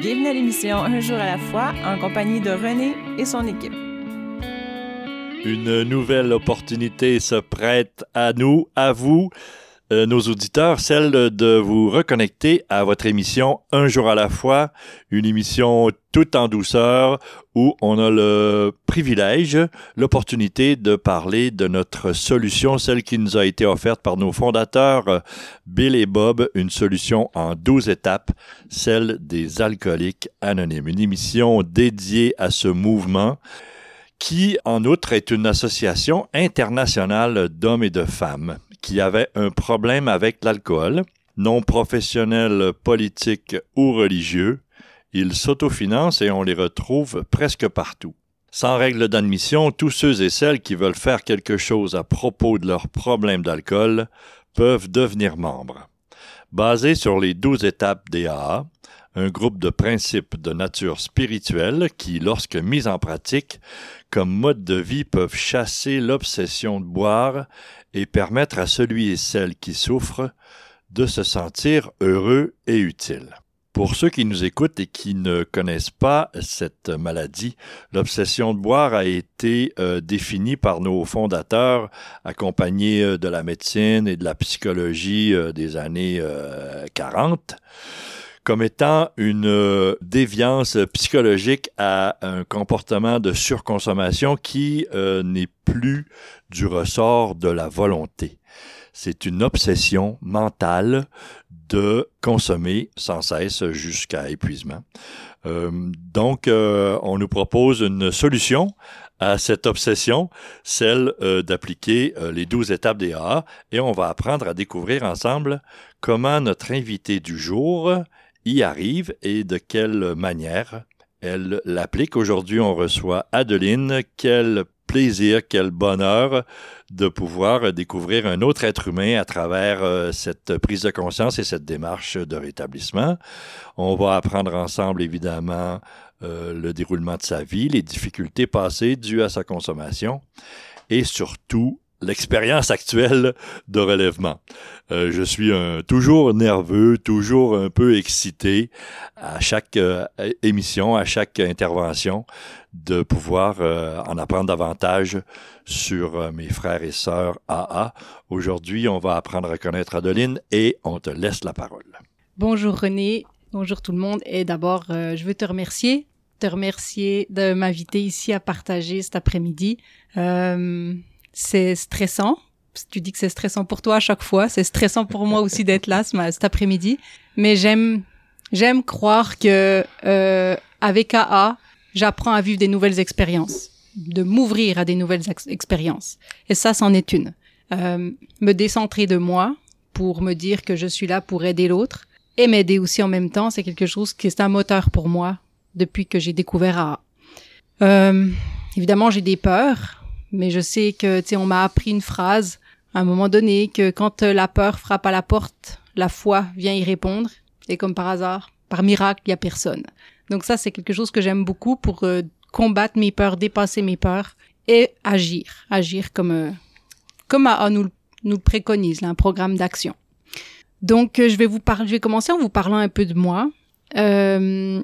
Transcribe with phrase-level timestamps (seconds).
[0.00, 3.72] Bienvenue à l'émission Un jour à la fois en compagnie de René et son équipe.
[5.44, 9.30] Une nouvelle opportunité se prête à nous, à vous,
[9.90, 14.70] euh, nos auditeurs, celle de vous reconnecter à votre émission Un jour à la fois,
[15.10, 17.18] une émission tout en douceur
[17.54, 19.56] où on a le privilège,
[19.96, 25.22] l'opportunité de parler de notre solution, celle qui nous a été offerte par nos fondateurs
[25.66, 28.30] Bill et Bob, une solution en 12 étapes,
[28.68, 33.38] celle des alcooliques anonymes, une émission dédiée à ce mouvement
[34.18, 40.08] qui, en outre, est une association internationale d'hommes et de femmes qui avaient un problème
[40.08, 41.02] avec l'alcool,
[41.36, 44.60] non professionnels, politiques ou religieux.
[45.12, 48.14] Ils s'autofinancent et on les retrouve presque partout.
[48.50, 52.66] Sans règle d'admission, tous ceux et celles qui veulent faire quelque chose à propos de
[52.66, 54.08] leur problème d'alcool
[54.54, 55.88] peuvent devenir membres.
[56.50, 58.66] Basé sur les douze étapes DAA,
[59.14, 63.60] un groupe de principes de nature spirituelle qui, lorsque mis en pratique,
[64.10, 67.46] comme mode de vie peuvent chasser l'obsession de boire
[67.94, 70.30] et permettre à celui et celle qui souffrent
[70.90, 73.34] de se sentir heureux et utile.
[73.78, 77.56] Pour ceux qui nous écoutent et qui ne connaissent pas cette maladie,
[77.92, 81.88] l'obsession de boire a été euh, définie par nos fondateurs,
[82.24, 86.20] accompagnés euh, de la médecine et de la psychologie euh, des années
[86.94, 87.54] 40
[88.44, 96.06] comme étant une euh, déviance psychologique à un comportement de surconsommation qui euh, n'est plus
[96.50, 98.38] du ressort de la volonté.
[98.92, 101.06] C'est une obsession mentale
[101.68, 104.82] de consommer sans cesse jusqu'à épuisement.
[105.46, 105.70] Euh,
[106.12, 108.68] donc, on nous propose une solution
[109.20, 110.30] à cette obsession,
[110.64, 111.12] celle
[111.46, 115.60] d'appliquer les douze étapes des A, et on va apprendre à découvrir ensemble
[116.00, 117.92] comment notre invité du jour
[118.62, 120.84] arrive et de quelle manière
[121.20, 122.16] elle l'applique.
[122.16, 124.02] Aujourd'hui, on reçoit Adeline.
[124.16, 126.44] Quel plaisir, quel bonheur
[126.90, 131.44] de pouvoir découvrir un autre être humain à travers euh, cette prise de conscience et
[131.44, 133.18] cette démarche de rétablissement.
[133.76, 135.80] On va apprendre ensemble, évidemment,
[136.22, 140.22] euh, le déroulement de sa vie, les difficultés passées dues à sa consommation
[140.90, 143.34] et surtout l'expérience actuelle
[143.66, 144.40] de relèvement.
[144.90, 145.50] Euh, je suis
[145.86, 148.70] toujours nerveux, toujours un peu excité
[149.16, 150.06] à chaque euh,
[150.42, 152.24] émission, à chaque intervention,
[152.72, 155.18] de pouvoir euh, en apprendre davantage
[155.64, 157.92] sur mes frères et sœurs AA.
[158.30, 161.84] Aujourd'hui, on va apprendre à connaître Adeline et on te laisse la parole.
[162.36, 166.06] Bonjour René, bonjour tout le monde et d'abord, je veux te remercier
[166.38, 169.78] te remercier de m'inviter ici à partager cet après-midi.
[171.40, 172.36] C'est stressant.
[172.90, 174.48] Tu dis que c'est stressant pour toi à chaque fois.
[174.48, 176.98] C'est stressant pour moi aussi d'être là cet après-midi.
[177.36, 178.02] Mais j'aime,
[178.50, 181.56] j'aime croire que euh, avec AA,
[181.94, 186.18] j'apprends à vivre des nouvelles expériences, de m'ouvrir à des nouvelles expériences.
[186.48, 187.32] Et ça, c'en est une.
[187.70, 188.10] Euh,
[188.40, 189.54] me décentrer de moi
[189.92, 193.30] pour me dire que je suis là pour aider l'autre et m'aider aussi en même
[193.30, 195.38] temps, c'est quelque chose qui est un moteur pour moi
[195.76, 197.00] depuis que j'ai découvert AA.
[197.82, 198.28] Euh,
[198.76, 199.98] évidemment, j'ai des peurs,
[200.32, 202.58] mais je sais que, tu sais, on m'a appris une phrase
[202.94, 206.46] à un moment donné que quand euh, la peur frappe à la porte, la foi
[206.56, 207.30] vient y répondre.
[207.68, 209.84] Et comme par hasard, par miracle, il y a personne.
[210.30, 212.22] Donc ça, c'est quelque chose que j'aime beaucoup pour euh,
[212.52, 216.50] combattre mes peurs, dépasser mes peurs et agir, agir comme euh,
[217.26, 217.88] comme à, nous
[218.24, 219.94] nous préconise là, un programme d'action.
[220.82, 223.50] Donc je vais vous parler, je vais commencer en vous parlant un peu de moi.
[223.96, 224.82] Euh,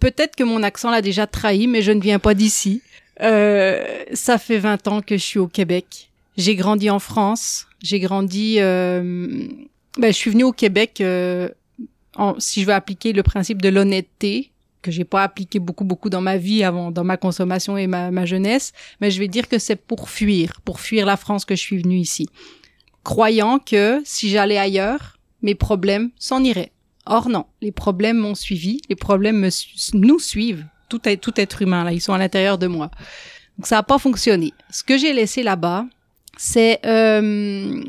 [0.00, 2.82] Peut-être que mon accent l'a déjà trahi, mais je ne viens pas d'ici.
[3.22, 6.10] Euh, ça fait 20 ans que je suis au Québec.
[6.36, 7.66] J'ai grandi en France.
[7.82, 8.56] J'ai grandi.
[8.58, 9.48] Euh,
[9.98, 11.00] ben, je suis venue au Québec.
[11.00, 11.48] Euh,
[12.14, 14.50] en, si je veux appliquer le principe de l'honnêteté,
[14.82, 18.24] que j'ai pas appliqué beaucoup beaucoup dans ma vie avant, dans ma consommation et ma,
[18.26, 21.60] jeunesse, mais je vais dire que c'est pour fuir, pour fuir la France que je
[21.60, 22.28] suis venue ici,
[23.04, 26.72] croyant que si j'allais ailleurs, mes problèmes s'en iraient.
[27.06, 29.50] Or non, les problèmes m'ont suivi, les problèmes me,
[29.94, 32.90] nous suivent tout, tout être humain, là, ils sont à l'intérieur de moi.
[33.58, 34.52] Donc ça n'a pas fonctionné.
[34.70, 35.86] Ce que j'ai laissé là-bas,
[36.36, 37.82] c'est euh,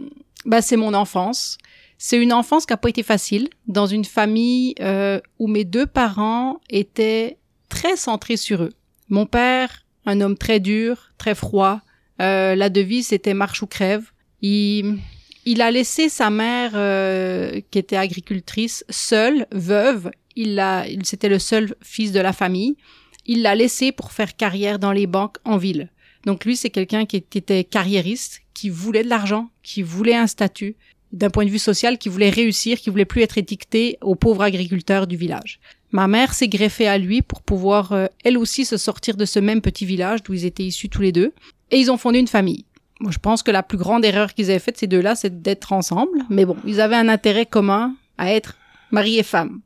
[0.45, 1.57] bah, c'est mon enfance.
[1.97, 5.85] C'est une enfance qui n'a pas été facile dans une famille euh, où mes deux
[5.85, 7.37] parents étaient
[7.67, 8.73] très centrés sur eux.
[9.09, 11.81] Mon père, un homme très dur, très froid.
[12.21, 14.11] Euh, la devise c'était marche ou crève.
[14.41, 14.97] Il,
[15.45, 21.39] il a laissé sa mère, euh, qui était agricultrice, seule, veuve, il il, c'était le
[21.39, 22.75] seul fils de la famille.
[23.25, 25.89] Il l'a laissé pour faire carrière dans les banques en ville.
[26.25, 30.75] Donc lui, c'est quelqu'un qui était carriériste, qui voulait de l'argent, qui voulait un statut,
[31.11, 34.43] d'un point de vue social, qui voulait réussir, qui voulait plus être étiqueté aux pauvres
[34.43, 35.59] agriculteurs du village.
[35.91, 39.39] Ma mère s'est greffée à lui pour pouvoir euh, elle aussi se sortir de ce
[39.39, 41.33] même petit village d'où ils étaient issus tous les deux.
[41.71, 42.65] Et ils ont fondé une famille.
[43.09, 46.25] Je pense que la plus grande erreur qu'ils avaient faite, ces deux-là, c'est d'être ensemble.
[46.29, 48.57] Mais bon, ils avaient un intérêt commun à être
[48.91, 49.61] mari et femme.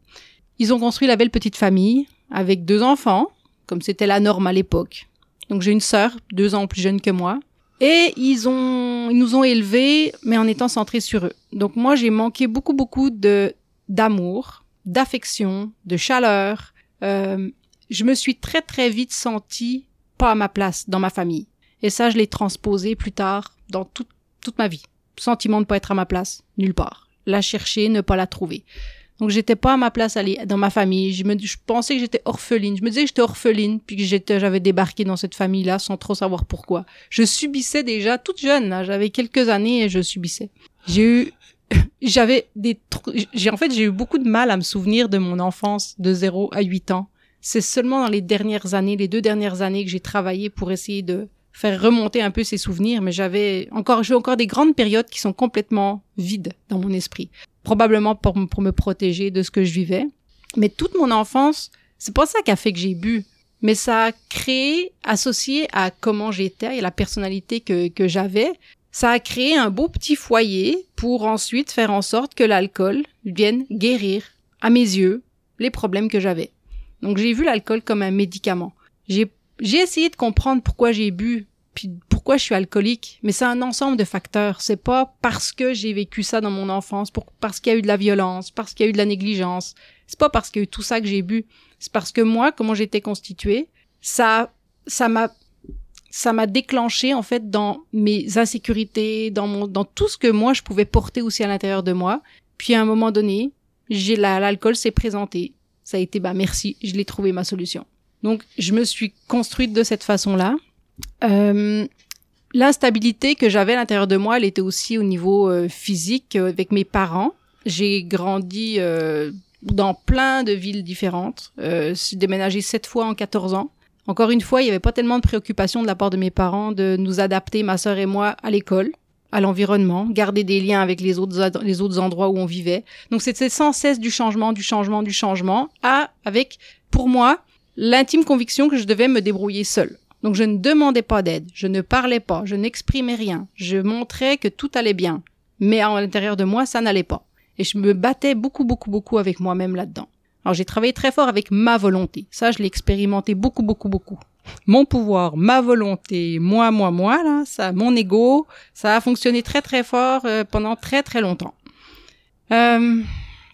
[0.60, 3.30] Ils ont construit la belle petite famille avec deux enfants,
[3.68, 5.08] comme c'était la norme à l'époque.
[5.50, 7.40] Donc j'ai une sœur, deux ans plus jeune que moi.
[7.82, 11.34] Et ils ont, ils nous ont élevés, mais en étant centrés sur eux.
[11.52, 13.54] Donc moi, j'ai manqué beaucoup, beaucoup de,
[13.90, 16.74] d'amour, d'affection, de chaleur.
[17.04, 17.50] Euh,
[17.90, 19.86] je me suis très, très vite sentie
[20.18, 21.48] pas à ma place dans ma famille.
[21.82, 24.08] Et ça, je l'ai transposé plus tard dans toute,
[24.42, 24.84] toute ma vie.
[25.18, 27.10] Sentiment de pas être à ma place, nulle part.
[27.26, 28.64] La chercher, ne pas la trouver.
[29.19, 31.13] Donc j'étais pas à ma place dans ma famille.
[31.13, 32.75] Je me, je pensais que j'étais orpheline.
[32.77, 35.98] Je me disais que j'étais orpheline puis que j'étais, j'avais débarqué dans cette famille-là sans
[35.98, 36.86] trop savoir pourquoi.
[37.10, 38.83] Je subissais déjà toute jeune.
[38.83, 40.50] J'avais quelques années et je subissais.
[40.88, 41.31] J'ai eu,
[42.01, 42.80] j'avais des,
[43.33, 46.13] j'ai en fait j'ai eu beaucoup de mal à me souvenir de mon enfance de
[46.13, 47.07] 0 à 8 ans.
[47.39, 51.01] C'est seulement dans les dernières années, les deux dernières années que j'ai travaillé pour essayer
[51.01, 55.07] de faire remonter un peu ces souvenirs, mais j'avais encore, j'ai encore des grandes périodes
[55.09, 57.30] qui sont complètement vides dans mon esprit
[57.63, 60.06] probablement pour, me protéger de ce que je vivais.
[60.57, 63.25] Mais toute mon enfance, c'est pas ça qui a fait que j'ai bu,
[63.62, 68.51] mais ça a créé, associé à comment j'étais et la personnalité que, j'avais,
[68.92, 73.66] ça a créé un beau petit foyer pour ensuite faire en sorte que l'alcool vienne
[73.71, 74.24] guérir,
[74.62, 75.24] à mes yeux,
[75.59, 76.51] les problèmes que j'avais.
[77.01, 78.74] Donc j'ai vu l'alcool comme un médicament.
[79.07, 79.30] J'ai
[79.62, 83.98] essayé de comprendre pourquoi j'ai bu puis pourquoi je suis alcoolique, mais c'est un ensemble
[83.98, 84.62] de facteurs.
[84.62, 87.10] C'est pas parce que j'ai vécu ça dans mon enfance,
[87.40, 89.06] parce qu'il y a eu de la violence, parce qu'il y a eu de la
[89.06, 89.74] négligence.
[90.08, 91.46] C'est pas parce qu'il y a eu tout ça que j'ai bu.
[91.80, 93.70] C'est parce que moi, comment j'étais constituée,
[94.02, 94.54] ça,
[94.86, 95.31] ça m'a,
[96.12, 100.54] ça m'a déclenché en fait dans mes insécurités, dans mon, dans tout ce que moi
[100.54, 102.22] je pouvais porter aussi à l'intérieur de moi.
[102.58, 103.52] Puis à un moment donné,
[103.90, 105.54] j'ai l'alcool s'est présenté.
[105.84, 107.86] Ça a été bah merci, je l'ai trouvé ma solution.
[108.22, 110.56] Donc je me suis construite de cette façon-là.
[111.24, 111.86] Euh,
[112.54, 116.50] l'instabilité que j'avais à l'intérieur de moi, elle était aussi au niveau euh, physique euh,
[116.50, 117.34] avec mes parents.
[117.66, 118.80] J'ai grandi
[119.63, 121.51] dans plein de villes différentes.
[121.60, 123.72] Euh, déménagé sept fois en 14 ans.
[124.07, 126.30] Encore une fois, il n'y avait pas tellement de préoccupation de la part de mes
[126.30, 128.92] parents de nous adapter, ma sœur et moi, à l'école,
[129.31, 132.84] à l'environnement, garder des liens avec les autres, les autres endroits où on vivait.
[133.12, 136.60] Donc c'était sans cesse du changement, du changement, du changement, à, avec,
[136.92, 137.40] pour moi,
[137.78, 139.98] l'intime conviction que je devais me débrouiller seule.
[140.24, 144.38] Donc je ne demandais pas d'aide, je ne parlais pas, je n'exprimais rien, je montrais
[144.38, 145.22] que tout allait bien.
[145.60, 147.25] Mais à l'intérieur de moi, ça n'allait pas.
[147.58, 150.08] Et je me battais beaucoup, beaucoup, beaucoup avec moi-même là-dedans.
[150.46, 152.25] Alors j'ai travaillé très fort avec ma volonté.
[152.31, 154.18] Ça, je l'ai expérimenté beaucoup, beaucoup, beaucoup.
[154.66, 159.62] Mon pouvoir, ma volonté, moi, moi, moi, là, ça, mon ego, ça a fonctionné très,
[159.62, 161.54] très fort euh, pendant très, très longtemps.
[162.52, 163.02] Euh,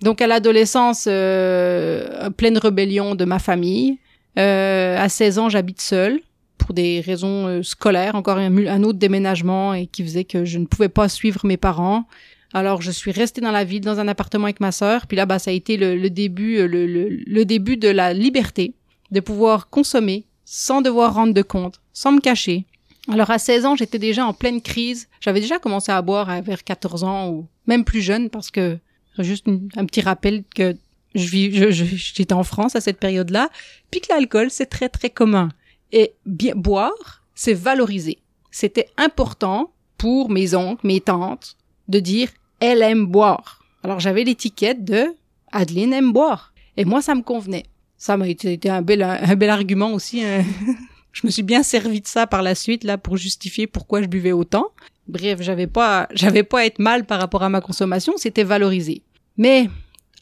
[0.01, 3.98] donc à l'adolescence, euh, pleine rébellion de ma famille.
[4.38, 6.22] Euh, à 16 ans, j'habite seule
[6.69, 10.68] pour des raisons euh, scolaires, encore un, autre déménagement et qui faisait que je ne
[10.68, 12.06] pouvais pas suivre mes parents.
[12.54, 15.07] Alors je suis restée dans la ville, dans un appartement avec ma sœur.
[15.07, 18.75] Puis là, bah, ça a été le, début, euh, le, début de la liberté,
[19.10, 22.66] de pouvoir consommer sans devoir rendre de compte, sans me cacher.
[23.12, 25.07] Alors à 16 ans, j'étais déjà en pleine crise.
[25.22, 28.77] J'avais déjà commencé à boire vers 14 ans ou même plus jeune parce que
[29.17, 30.75] juste un petit rappel que
[31.15, 33.50] je vis, j'étais en France à cette période-là,
[33.89, 35.50] puis que l'alcool c'est très très commun.
[35.91, 38.19] Et bien boire, c'est valoriser.
[38.51, 42.29] C'était important pour mes oncles, mes tantes, de dire
[42.60, 43.63] elle aime boire.
[43.84, 45.15] Alors j'avais l'étiquette de
[45.51, 46.53] Adeline aime boire.
[46.77, 47.65] Et moi, ça me convenait.
[47.98, 50.24] Ça m'a été, un bel, un bel argument aussi.
[50.24, 50.43] Hein.
[51.12, 54.08] je me suis bien servi de ça par la suite, là, pour justifier pourquoi je
[54.08, 54.67] buvais autant.
[55.08, 59.01] Bref, j'avais pas, j'avais pas à être mal par rapport à ma consommation, c'était valorisé.
[59.38, 59.69] Mais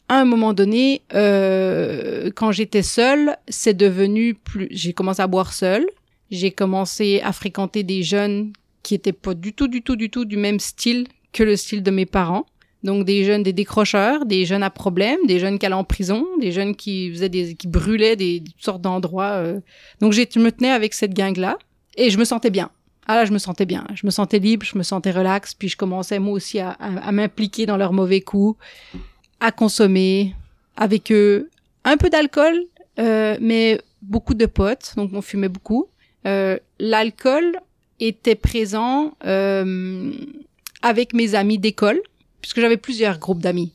[0.08, 4.68] à un moment donné, euh, quand j'étais seule, c'est devenu plus.
[4.70, 5.86] J'ai commencé à boire seule.
[6.30, 10.24] J'ai commencé à fréquenter des jeunes qui étaient pas du tout, du tout, du tout
[10.24, 12.46] du même style que le style de mes parents.
[12.84, 16.24] Donc des jeunes, des décrocheurs, des jeunes à problème, des jeunes qui allaient en prison,
[16.40, 19.32] des jeunes qui faisaient des, qui brûlaient des, sortes d'endroits.
[19.32, 19.60] Euh.
[20.00, 21.58] Donc je me tenais avec cette gang-là
[21.96, 22.70] et je me sentais bien.
[23.06, 23.86] Ah là, je me sentais bien.
[23.94, 27.10] Je me sentais libre, je me sentais relax, puis je commençais moi aussi à, à
[27.10, 28.58] m'impliquer dans leurs mauvais coups
[29.40, 30.34] à consommer
[30.76, 31.50] avec eux
[31.84, 32.64] un peu d'alcool,
[32.98, 35.86] euh, mais beaucoup de potes, donc on fumait beaucoup.
[36.26, 37.58] Euh, L'alcool
[38.00, 40.12] était présent euh,
[40.82, 42.00] avec mes amis d'école,
[42.40, 43.72] puisque j'avais plusieurs groupes d'amis.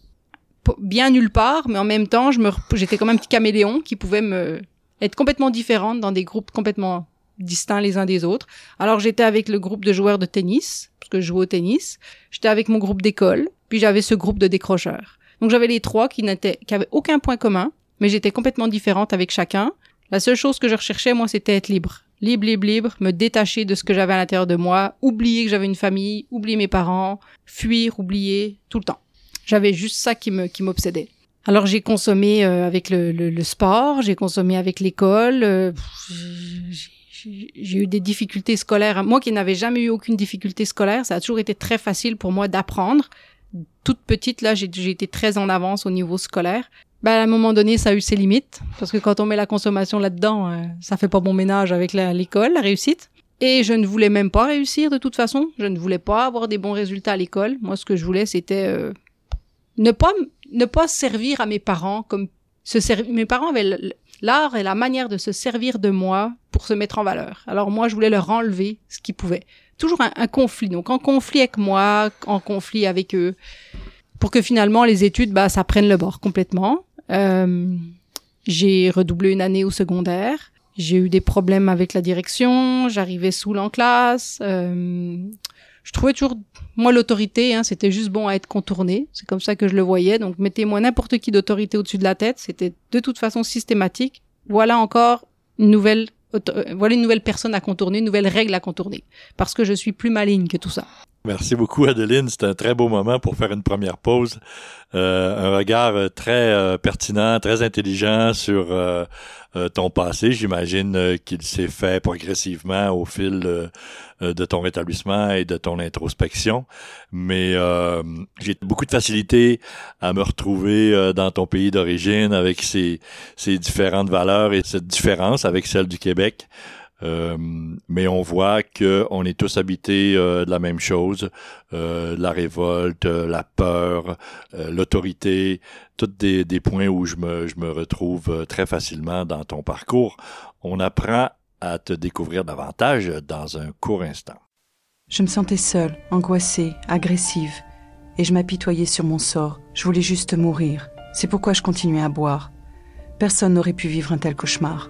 [0.78, 2.32] Bien nulle part, mais en même temps,
[2.74, 4.62] j'étais comme un petit caméléon qui pouvait me
[5.02, 7.08] être complètement différente dans des groupes complètement
[7.40, 8.48] distincts les uns des autres.
[8.80, 12.00] Alors j'étais avec le groupe de joueurs de tennis, parce que je jouais au tennis.
[12.32, 15.18] J'étais avec mon groupe d'école, puis j'avais ce groupe de décrocheurs.
[15.44, 19.12] Donc j'avais les trois qui n'étaient, qui avaient aucun point commun, mais j'étais complètement différente
[19.12, 19.74] avec chacun.
[20.10, 22.04] La seule chose que je recherchais, moi, c'était être libre.
[22.22, 25.50] Libre, libre, libre, me détacher de ce que j'avais à l'intérieur de moi, oublier que
[25.50, 29.02] j'avais une famille, oublier mes parents, fuir, oublier, tout le temps.
[29.46, 31.10] J'avais juste ça qui m'obsédait.
[31.44, 35.74] Alors j'ai consommé euh, avec le, le, sport, j'ai consommé avec l'école, euh,
[37.26, 39.04] j'ai eu des difficultés scolaires.
[39.04, 42.32] Moi qui n'avais jamais eu aucune difficulté scolaire, ça a toujours été très facile pour
[42.32, 43.10] moi d'apprendre.
[43.84, 46.70] Toute petite, là, j'ai été très en avance au niveau scolaire.
[47.04, 49.36] Ben, à un moment donné, ça a eu ses limites, parce que quand on met
[49.36, 53.10] la consommation là-dedans, euh, ça fait pas bon ménage avec l'école, la, réussite.
[53.42, 55.50] Et je ne voulais même pas réussir de toute façon.
[55.60, 57.58] Je ne voulais pas avoir des bons résultats à l'école.
[57.62, 58.94] Moi, ce que je voulais, c'était euh,
[59.78, 60.14] ne pas
[60.54, 62.30] ne pas servir à mes parents comme
[62.64, 63.12] se servir.
[63.14, 66.98] Mes parents avaient l'art et la manière de se servir de moi pour se mettre
[66.98, 67.44] en valeur.
[67.46, 69.44] Alors moi, je voulais leur enlever ce qu'ils pouvaient.
[69.78, 70.70] Toujours un, conflit.
[70.70, 73.36] Donc en conflit avec moi, en conflit avec eux,
[74.20, 76.86] pour que finalement les études, bah, ça prenne le bord complètement.
[77.12, 77.76] Euh,
[78.48, 80.52] j'ai redoublé une année au secondaire.
[80.78, 82.88] J'ai eu des problèmes avec la direction.
[82.88, 84.40] J'arrivais sous en classe.
[84.42, 85.18] Euh,
[85.84, 86.38] je trouvais toujours,
[86.78, 89.08] moi, l'autorité, hein, c'était juste bon à être contourné.
[89.12, 90.18] C'est comme ça que je le voyais.
[90.18, 92.40] Donc, mettez-moi n'importe qui d'autorité au-dessus de la tête.
[92.40, 94.22] C'était de toute façon systématique.
[94.48, 95.28] Voilà encore
[95.60, 99.04] une nouvelle, euh, voilà une nouvelle personne à contourner, une nouvelle règle à contourner.
[99.36, 100.88] Parce que je suis plus maligne que tout ça.
[101.26, 102.28] Merci beaucoup, Adeline.
[102.28, 104.42] C'était un très beau moment pour faire une première pause.
[104.94, 108.68] Euh, un regard euh, très euh, pertinent, très intelligent sur
[109.74, 110.34] ton passé.
[110.34, 113.70] J'imagine qu'il s'est fait progressivement au fil
[114.20, 116.66] de ton rétablissement et de ton introspection.
[117.12, 117.54] Mais
[118.42, 119.62] j'ai beaucoup de facilité
[120.02, 123.00] à me retrouver dans ton pays d'origine avec ses,
[123.36, 126.48] ses différentes valeurs et cette différence avec celle du Québec.
[127.02, 127.38] Euh,
[127.90, 131.30] mais on voit que on est tous habités euh, de la même chose,
[131.74, 134.18] euh, la révolte, la peur,
[134.54, 135.60] l'autorité,
[135.98, 140.18] tous des, des, points où je me, je me retrouve très facilement dans ton parcours.
[140.62, 141.30] On apprend
[141.62, 144.40] à te découvrir davantage dans un court instant.
[145.10, 147.54] Je me sentais seule, angoissée, agressive,
[148.18, 149.60] et je m'apitoyais sur mon sort.
[149.74, 150.90] Je voulais juste mourir.
[151.14, 152.52] C'est pourquoi je continuais à boire.
[153.20, 154.90] Personne n'aurait pu vivre un tel cauchemar.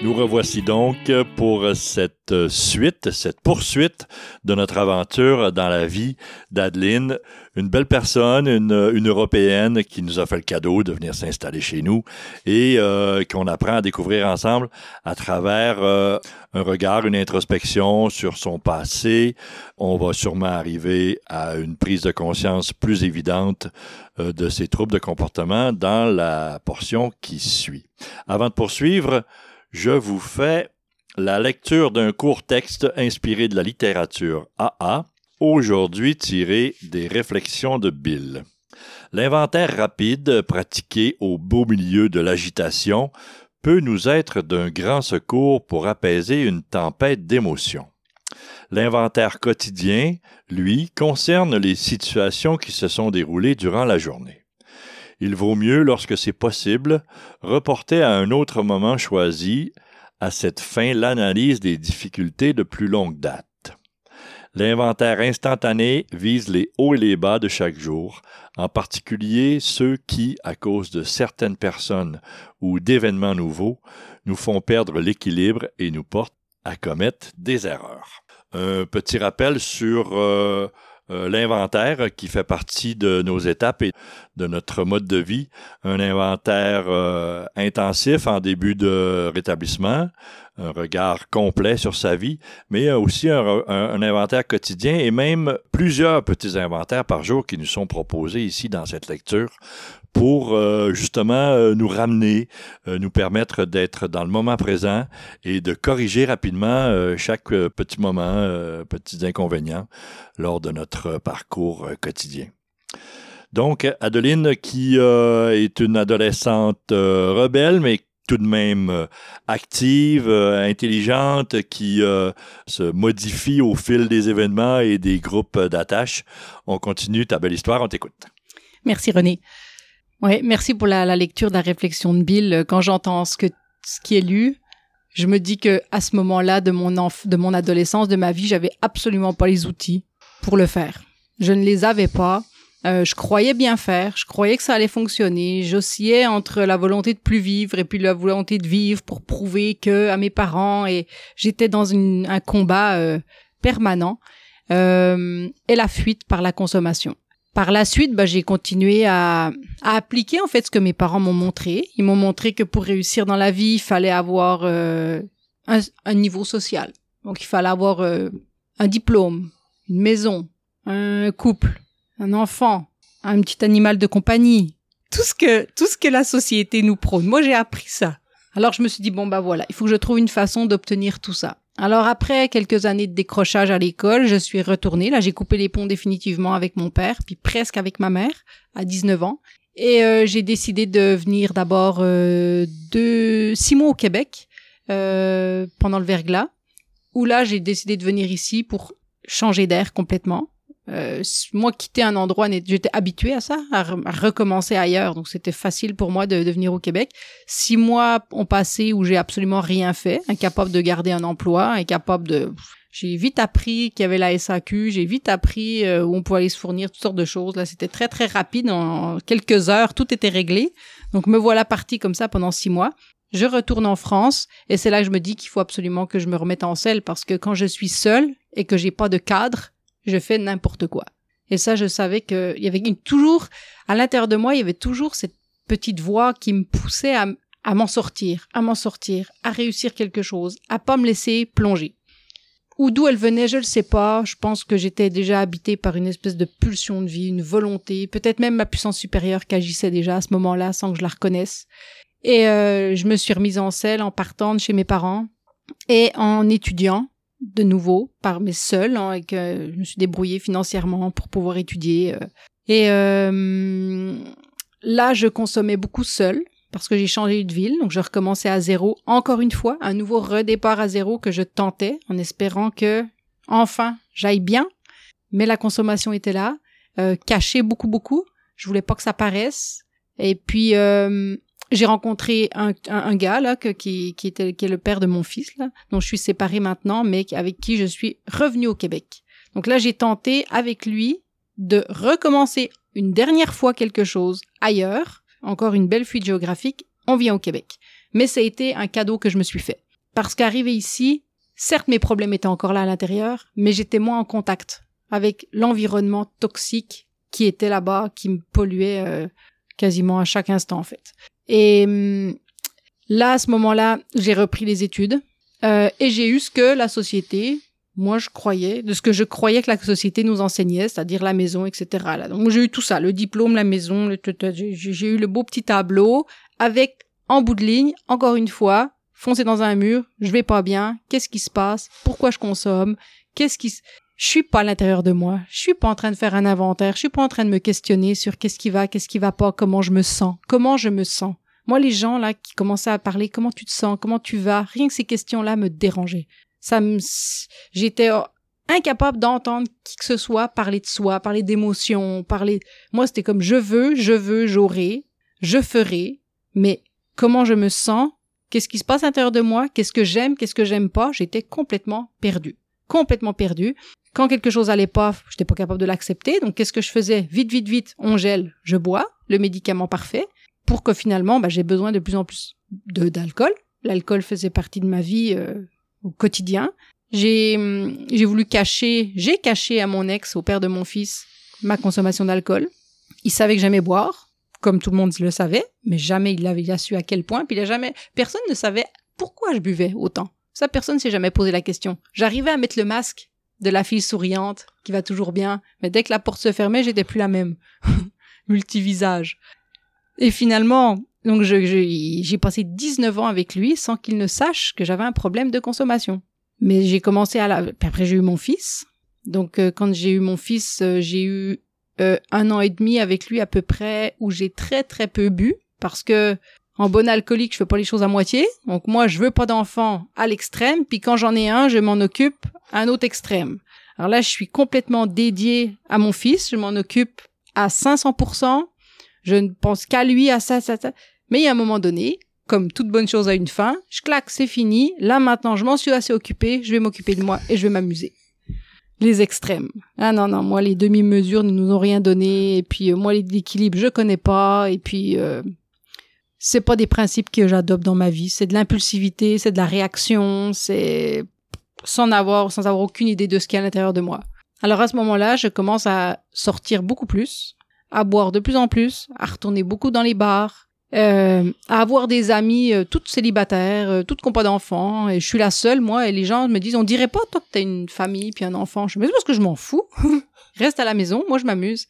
[0.00, 4.06] Nous revoici donc pour cette suite, cette poursuite
[4.44, 6.16] de notre aventure dans la vie
[6.52, 7.18] d'Adeline,
[7.56, 11.60] une belle personne, une, une, Européenne qui nous a fait le cadeau de venir s'installer
[11.60, 12.04] chez nous
[12.46, 14.68] et euh, qu'on apprend à découvrir ensemble
[15.04, 16.20] à travers euh,
[16.54, 19.34] un regard, une introspection sur son passé.
[19.78, 23.66] On va sûrement arriver à une prise de conscience plus évidente
[24.20, 27.86] euh, de ses troubles de comportement dans la portion qui suit.
[28.28, 29.24] Avant de poursuivre,
[29.70, 30.70] je vous fais
[31.16, 35.06] la lecture d'un court texte inspiré de la littérature AA,
[35.40, 38.44] aujourd'hui tiré des réflexions de Bill.
[39.12, 43.10] L'inventaire rapide pratiqué au beau milieu de l'agitation
[43.62, 47.86] peut nous être d'un grand secours pour apaiser une tempête d'émotions.
[48.70, 50.16] L'inventaire quotidien,
[50.50, 54.37] lui, concerne les situations qui se sont déroulées durant la journée
[55.20, 57.02] il vaut mieux, lorsque c'est possible,
[57.40, 59.72] reporter à un autre moment choisi,
[60.20, 63.46] à cette fin, l'analyse des difficultés de plus longue date.
[64.54, 68.22] L'inventaire instantané vise les hauts et les bas de chaque jour,
[68.56, 72.20] en particulier ceux qui, à cause de certaines personnes
[72.60, 73.80] ou d'événements nouveaux,
[74.26, 76.34] nous font perdre l'équilibre et nous portent
[76.64, 78.22] à commettre des erreurs.
[78.52, 80.68] Un petit rappel sur euh,
[81.10, 83.92] euh, l'inventaire qui fait partie de nos étapes et
[84.36, 85.48] de notre mode de vie,
[85.84, 90.10] un inventaire euh, intensif en début de rétablissement,
[90.58, 92.38] un regard complet sur sa vie,
[92.70, 97.66] mais aussi un, un, inventaire quotidien et même plusieurs petits inventaires par jour qui nous
[97.66, 99.50] sont proposés ici dans cette lecture
[100.12, 102.48] pour euh, justement euh, nous ramener,
[102.88, 105.06] euh, nous permettre d'être dans le moment présent
[105.44, 108.48] et de corriger rapidement chaque petit moment,
[108.88, 109.86] petits inconvénients
[110.38, 112.46] lors de notre parcours quotidien.
[113.52, 119.08] Donc, Adeline, qui est une adolescente rebelle, mais tout de même
[119.48, 122.00] active, intelligente, qui
[122.66, 126.22] se modifie au fil des événements et des groupes d'attache.
[126.68, 128.12] On continue ta belle histoire, on t'écoute.
[128.84, 129.40] Merci René.
[130.20, 132.64] Oui, merci pour la, lecture de la réflexion de Bill.
[132.68, 133.36] Quand j'entends ce,
[133.84, 134.60] ce qui est lu,
[135.14, 138.46] je me dis que à ce moment-là de mon de mon adolescence, de ma vie,
[138.46, 140.04] j'avais absolument pas les outils
[140.42, 141.02] pour le faire.
[141.40, 142.42] Je ne les avais pas.
[142.86, 145.64] Euh, je croyais bien faire, je croyais que ça allait fonctionner.
[145.64, 149.74] J'oscillais entre la volonté de plus vivre et puis la volonté de vivre pour prouver
[149.74, 153.18] que à mes parents et j'étais dans une, un combat euh,
[153.62, 154.20] permanent
[154.70, 157.16] euh, et la fuite par la consommation.
[157.54, 159.50] Par la suite, bah, j'ai continué à,
[159.82, 161.88] à, appliquer en fait ce que mes parents m'ont montré.
[161.96, 165.20] Ils m'ont montré que pour réussir dans la vie, il fallait avoir euh,
[165.66, 166.92] un, un, niveau social.
[167.24, 168.28] Donc il fallait avoir euh,
[168.78, 169.50] un diplôme,
[169.88, 170.48] une maison,
[170.86, 171.80] un couple,
[172.18, 172.88] un enfant,
[173.22, 174.74] un petit animal de compagnie.
[175.10, 177.26] Tout ce que tout ce que la société nous prône.
[177.26, 178.18] Moi, j'ai appris ça.
[178.54, 180.66] Alors je me suis dit bon bah voilà, il faut que je trouve une façon
[180.66, 181.58] d'obtenir tout ça.
[181.76, 185.10] Alors après quelques années de décrochage à l'école, je suis retournée.
[185.10, 188.44] Là, j'ai coupé les ponts définitivement avec mon père, puis presque avec ma mère
[188.74, 189.40] à 19 ans.
[189.76, 194.48] Et euh, j'ai décidé de venir d'abord euh, de six mois au Québec
[194.90, 196.48] euh, pendant le verglas,
[197.14, 198.92] où là j'ai décidé de venir ici pour
[199.28, 200.50] changer d'air complètement.
[200.88, 205.94] Euh, moi, quitter un endroit, j'étais habituée à ça, à, recommencer ailleurs, donc c'était facile
[205.94, 207.10] pour moi de, de, venir au Québec.
[207.46, 212.26] Six mois ont passé où j'ai absolument rien fait, incapable de garder un emploi, incapable
[212.26, 212.52] de...
[212.90, 216.40] J'ai vite appris qu'il y avait la SAQ, j'ai vite appris euh, où on pouvait
[216.40, 217.54] aller se fournir toutes sortes de choses.
[217.54, 220.72] Là, c'était très très rapide, en quelques heures, tout était réglé.
[221.12, 222.90] Donc me voilà partie comme ça pendant six mois.
[223.30, 226.18] Je retourne en France et c'est là que je me dis qu'il faut absolument que
[226.18, 229.10] je me remette en selle parce que quand je suis seule et que j'ai pas
[229.10, 229.70] de cadre,
[230.10, 231.04] je fais n'importe quoi.
[231.50, 233.48] Et ça, je savais qu'il y avait toujours,
[233.86, 235.34] à l'intérieur de moi, il y avait toujours cette
[235.66, 237.26] petite voix qui me poussait à,
[237.74, 241.94] m'en sortir, à m'en sortir, à réussir quelque chose, à pas me laisser plonger.
[242.78, 244.22] Ou d'où elle venait, je ne sais pas.
[244.24, 248.06] Je pense que j'étais déjà habitée par une espèce de pulsion de vie, une volonté,
[248.06, 251.08] peut-être même ma puissance supérieure qui agissait déjà à ce moment-là sans que je la
[251.08, 251.66] reconnaisse.
[252.22, 255.26] Et euh, je me suis remise en selle en partant de chez mes parents
[255.88, 257.08] et en étudiant
[257.40, 261.56] de nouveau par mes seuls hein, et que je me suis débrouillée financièrement pour pouvoir
[261.56, 262.14] étudier.
[262.14, 262.26] Euh.
[262.66, 264.16] Et euh,
[264.82, 268.60] là, je consommais beaucoup seul parce que j'ai changé de ville, donc je recommençais à
[268.60, 273.04] zéro encore une fois, un nouveau redépart à zéro que je tentais en espérant que
[273.46, 274.66] enfin j'aille bien.
[275.30, 276.58] Mais la consommation était là,
[276.98, 278.24] euh, cachée beaucoup beaucoup.
[278.56, 279.84] Je voulais pas que ça paraisse.
[280.18, 281.36] Et puis euh,
[281.70, 285.22] j'ai rencontré un, un, gars là qui, qui était qui est le père de mon
[285.22, 289.22] fils là, dont je suis séparée maintenant, mais avec qui je suis revenue au Québec.
[289.54, 291.20] Donc là, j'ai tenté avec lui
[291.56, 296.86] de recommencer une dernière fois quelque chose ailleurs, encore une belle fuite géographique.
[297.06, 297.78] On vient au Québec,
[298.12, 299.82] mais ça a été un cadeau que je me suis fait
[300.14, 301.22] parce qu'arrivé ici,
[301.54, 306.26] certes mes problèmes étaient encore là à l'intérieur, mais j'étais moins en contact avec l'environnement
[306.40, 309.28] toxique qui était là-bas, qui me polluait euh,
[309.76, 311.12] quasiment à chaque instant en fait.
[311.48, 312.36] Et hum,
[313.08, 315.20] là, à ce moment-là, j'ai repris les études
[315.64, 317.60] euh, et j'ai eu ce que la société,
[317.96, 321.32] moi, je croyais, de ce que je croyais que la société nous enseignait, c'est-à-dire la
[321.32, 322.04] maison, etc.
[322.28, 324.18] Donc j'ai eu tout ça, le diplôme, la maison, le...
[324.22, 326.26] j'ai eu le beau petit tableau
[326.58, 330.62] avec en bout de ligne, encore une fois, foncer dans un mur, je vais pas
[330.62, 332.96] bien, qu'est-ce qui se passe, pourquoi je consomme,
[333.34, 333.74] qu'est-ce qui
[334.18, 335.40] je suis pas à l'intérieur de moi.
[335.48, 336.94] Je suis pas en train de faire un inventaire.
[336.94, 339.30] Je suis pas en train de me questionner sur qu'est-ce qui va, qu'est-ce qui va
[339.30, 341.36] pas, comment je me sens, comment je me sens.
[341.68, 344.62] Moi, les gens là qui commençaient à parler, comment tu te sens, comment tu vas,
[344.62, 346.26] rien que ces questions-là me dérangeaient.
[346.58, 346.98] Ça me,
[347.70, 348.10] j'étais
[348.68, 352.58] incapable d'entendre qui que ce soit parler de soi, parler d'émotions, parler.
[352.92, 355.04] Moi, c'était comme je veux, je veux, j'aurai,
[355.42, 356.20] je ferai,
[356.56, 356.82] mais
[357.14, 358.10] comment je me sens,
[358.50, 361.12] qu'est-ce qui se passe à l'intérieur de moi, qu'est-ce que j'aime, qu'est-ce que j'aime pas,
[361.12, 362.56] j'étais complètement perdu
[362.88, 363.76] complètement perdu.
[364.14, 366.40] Quand quelque chose allait pas, j'étais pas capable de l'accepter.
[366.40, 367.22] Donc, qu'est-ce que je faisais?
[367.30, 370.26] Vite, vite, vite, on gèle, je bois le médicament parfait
[370.66, 373.52] pour que finalement, bah, j'ai besoin de plus en plus de d'alcool.
[373.82, 375.54] L'alcool faisait partie de ma vie euh,
[376.02, 376.72] au quotidien.
[377.12, 381.26] J'ai hum, j'ai voulu cacher, j'ai caché à mon ex, au père de mon fils,
[381.62, 382.68] ma consommation d'alcool.
[383.24, 384.28] Il savait que j'aimais boire,
[384.60, 387.44] comme tout le monde le savait, mais jamais il l'avait su à quel point.
[387.46, 388.84] Puis il jamais, personne ne savait
[389.16, 390.28] pourquoi je buvais autant.
[390.52, 391.98] Ça, personne s'est jamais posé la question.
[392.12, 396.02] J'arrivais à mettre le masque de la fille souriante, qui va toujours bien, mais dès
[396.02, 397.56] que la porte se fermait, j'étais plus la même.
[398.48, 399.38] Multivisage.
[400.18, 405.04] Et finalement, donc j'ai passé 19 ans avec lui sans qu'il ne sache que j'avais
[405.04, 406.22] un problème de consommation.
[406.60, 407.64] Mais j'ai commencé à la...
[407.82, 408.86] après j'ai eu mon fils.
[409.26, 411.58] Donc euh, quand j'ai eu mon fils, euh, j'ai eu
[412.00, 415.28] euh, un an et demi avec lui à peu près où j'ai très très peu
[415.28, 416.36] bu parce que
[416.78, 418.46] en bon alcoolique, je fais pas les choses à moitié.
[418.66, 422.00] Donc moi, je veux pas d'enfant à l'extrême, puis quand j'en ai un, je m'en
[422.00, 423.58] occupe à un autre extrême.
[423.98, 427.20] Alors là, je suis complètement dédiée à mon fils, je m'en occupe
[427.54, 428.62] à 500%,
[429.22, 430.92] je ne pense qu'à lui, à ça, ça, ça.
[431.30, 433.76] Mais il y a un moment donné, comme toute bonne chose a une fin.
[433.90, 434.92] Je claque, c'est fini.
[434.98, 436.62] Là maintenant, je m'en suis assez occupée.
[436.64, 438.14] Je vais m'occuper de moi et je vais m'amuser.
[439.00, 439.68] Les extrêmes.
[439.96, 442.56] Ah non non, moi les demi-mesures ne nous ont rien donné.
[442.56, 444.70] Et puis euh, moi l'équilibre, je connais pas.
[444.70, 445.42] Et puis euh,
[446.38, 448.30] c'est pas des principes que j'adopte dans ma vie.
[448.30, 451.24] C'est de l'impulsivité, c'est de la réaction, c'est
[451.84, 454.20] sans avoir sans avoir aucune idée de ce qu'il y a à l'intérieur de moi.
[454.62, 457.56] Alors à ce moment-là, je commence à sortir beaucoup plus,
[457.90, 462.08] à boire de plus en plus, à retourner beaucoup dans les bars, euh, à avoir
[462.08, 465.50] des amis euh, toutes célibataires, euh, toutes qui n'ont pas d'enfants, et je suis la
[465.50, 468.30] seule, moi, et les gens me disent, on dirait pas, toi, que t'as une famille
[468.32, 468.88] puis un enfant.
[468.88, 469.82] Je me dis, parce que je m'en fous.
[470.56, 471.86] Reste à la maison, moi, je m'amuse.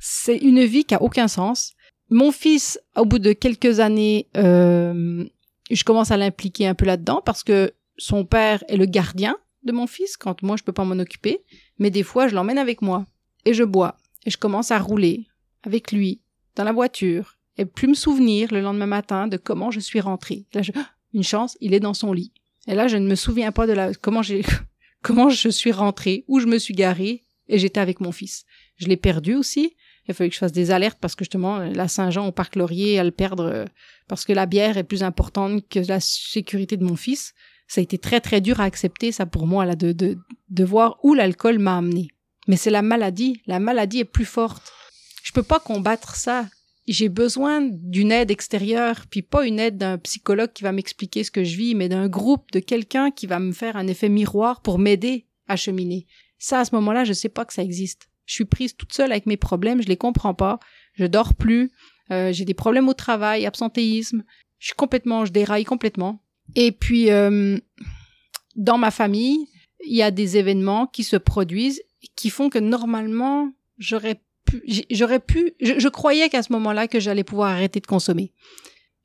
[0.00, 1.74] C'est une vie qui a aucun sens.
[2.10, 5.24] Mon fils, au bout de quelques années, euh,
[5.70, 9.72] je commence à l'impliquer un peu là-dedans parce que son père est le gardien de
[9.72, 11.42] mon fils quand moi je peux pas m'en occuper,
[11.78, 13.06] mais des fois je l'emmène avec moi
[13.44, 13.96] et je bois
[14.26, 15.26] et je commence à rouler
[15.62, 16.20] avec lui
[16.56, 20.46] dans la voiture et plus me souvenir le lendemain matin de comment je suis rentrée.
[20.54, 20.72] Là, je,
[21.12, 22.32] une chance, il est dans son lit.
[22.66, 24.42] Et là, je ne me souviens pas de la comment j'ai
[25.02, 28.44] comment je suis rentrée, où je me suis garée et j'étais avec mon fils.
[28.76, 29.76] Je l'ai perdu aussi.
[30.08, 32.98] Il fallu que je fasse des alertes parce que justement, la Saint-Jean au parc Laurier,
[32.98, 33.64] à le perdre euh,
[34.08, 37.34] parce que la bière est plus importante que la sécurité de mon fils.
[37.68, 40.64] Ça a été très très dur à accepter ça pour moi là de de, de
[40.64, 42.08] voir où l'alcool m'a amené.
[42.48, 43.42] Mais c'est la maladie.
[43.46, 44.72] La maladie est plus forte.
[45.22, 46.46] Je peux pas combattre ça
[46.90, 51.30] j'ai besoin d'une aide extérieure, puis pas une aide d'un psychologue qui va m'expliquer ce
[51.30, 54.60] que je vis, mais d'un groupe, de quelqu'un qui va me faire un effet miroir
[54.60, 56.06] pour m'aider à cheminer.
[56.38, 58.09] Ça, à ce moment-là, je sais pas que ça existe.
[58.30, 60.60] Je suis prise toute seule avec mes problèmes, je les comprends pas,
[60.94, 61.72] je dors plus,
[62.12, 64.22] euh, j'ai des problèmes au travail, absentéisme,
[64.60, 66.22] je suis complètement, je déraille complètement.
[66.54, 67.58] Et puis, euh,
[68.54, 69.48] dans ma famille,
[69.84, 71.82] il y a des événements qui se produisent
[72.14, 74.22] qui font que normalement, j'aurais
[74.90, 78.32] j'aurais pu, je, croyais qu'à ce moment-là que j'allais pouvoir arrêter de consommer.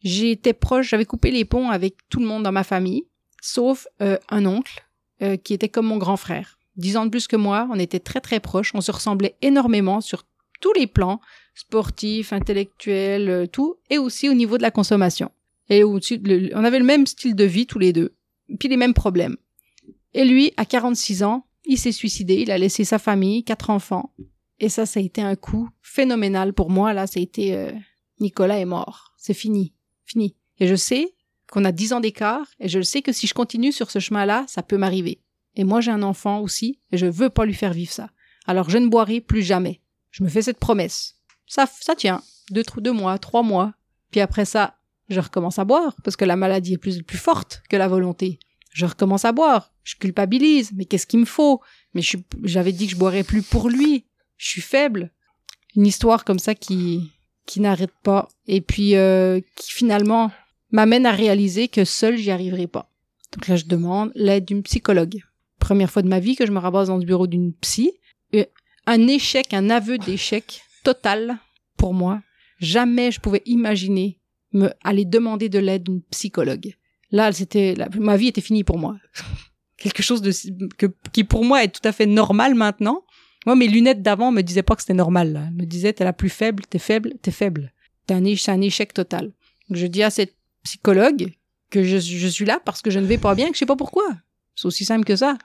[0.03, 3.07] J'étais proche, j'avais coupé les ponts avec tout le monde dans ma famille,
[3.41, 4.85] sauf euh, un oncle
[5.23, 6.59] euh, qui était comme mon grand frère.
[6.77, 10.01] Dix ans de plus que moi, on était très très proches, on se ressemblait énormément
[10.01, 10.23] sur
[10.61, 11.21] tous les plans,
[11.53, 15.31] sportifs, intellectuels, euh, tout, et aussi au niveau de la consommation.
[15.69, 16.21] Et au-dessus,
[16.53, 18.13] on avait le même style de vie tous les deux,
[18.59, 19.37] puis les mêmes problèmes.
[20.13, 24.13] Et lui, à 46 ans, il s'est suicidé, il a laissé sa famille, quatre enfants,
[24.59, 26.93] et ça, ça a été un coup phénoménal pour moi.
[26.93, 27.71] Là, ça a été euh,
[28.19, 29.13] Nicolas est mort.
[29.17, 29.73] C'est fini.
[30.05, 30.35] Fini.
[30.59, 31.13] Et je sais
[31.51, 34.45] qu'on a dix ans d'écart, et je sais que si je continue sur ce chemin-là,
[34.47, 35.19] ça peut m'arriver.
[35.55, 38.09] Et moi, j'ai un enfant aussi, et je veux pas lui faire vivre ça.
[38.45, 39.81] Alors je ne boirai plus jamais.
[40.11, 41.15] Je me fais cette promesse.
[41.47, 42.21] Ça, ça tient.
[42.51, 43.73] Deux, deux mois, trois mois.
[44.11, 44.77] Puis après ça,
[45.09, 48.39] je recommence à boire, parce que la maladie est plus, plus forte que la volonté.
[48.71, 49.71] Je recommence à boire.
[49.83, 50.71] Je culpabilise.
[50.75, 51.61] Mais qu'est-ce qu'il me faut?
[51.93, 52.01] Mais
[52.43, 54.05] j'avais dit que je boirais plus pour lui
[54.37, 55.11] je suis faible.
[55.75, 57.11] Une histoire comme ça qui
[57.45, 60.31] qui n'arrête pas et puis euh, qui finalement
[60.71, 62.91] m'amène à réaliser que seul j'y arriverai pas.
[63.33, 65.21] Donc là je demande l'aide d'une psychologue.
[65.65, 67.91] Première fois de ma vie que je me rabasse dans le bureau d'une psy.
[68.85, 71.39] un échec, un aveu d'échec total
[71.75, 72.21] pour moi.
[72.59, 74.19] Jamais je pouvais imaginer
[74.83, 76.75] aller demander de l'aide d'une psychologue.
[77.09, 78.95] Là, c'était ma vie était finie pour moi.
[79.77, 80.21] Quelque chose
[80.77, 83.01] que, qui pour moi est tout à fait normal maintenant,
[83.47, 85.47] moi, mes lunettes d'avant me disaient pas que c'était normal.
[85.47, 87.73] Elles me disaient, t'es la plus faible, t'es faible, t'es faible.
[88.05, 89.33] T'es un, c'est un échec total.
[89.71, 91.33] Je dis à cette psychologue
[91.71, 93.65] que je, je suis là parce que je ne vais pas bien, que je sais
[93.65, 94.05] pas pourquoi.
[94.55, 95.37] C'est aussi simple que ça.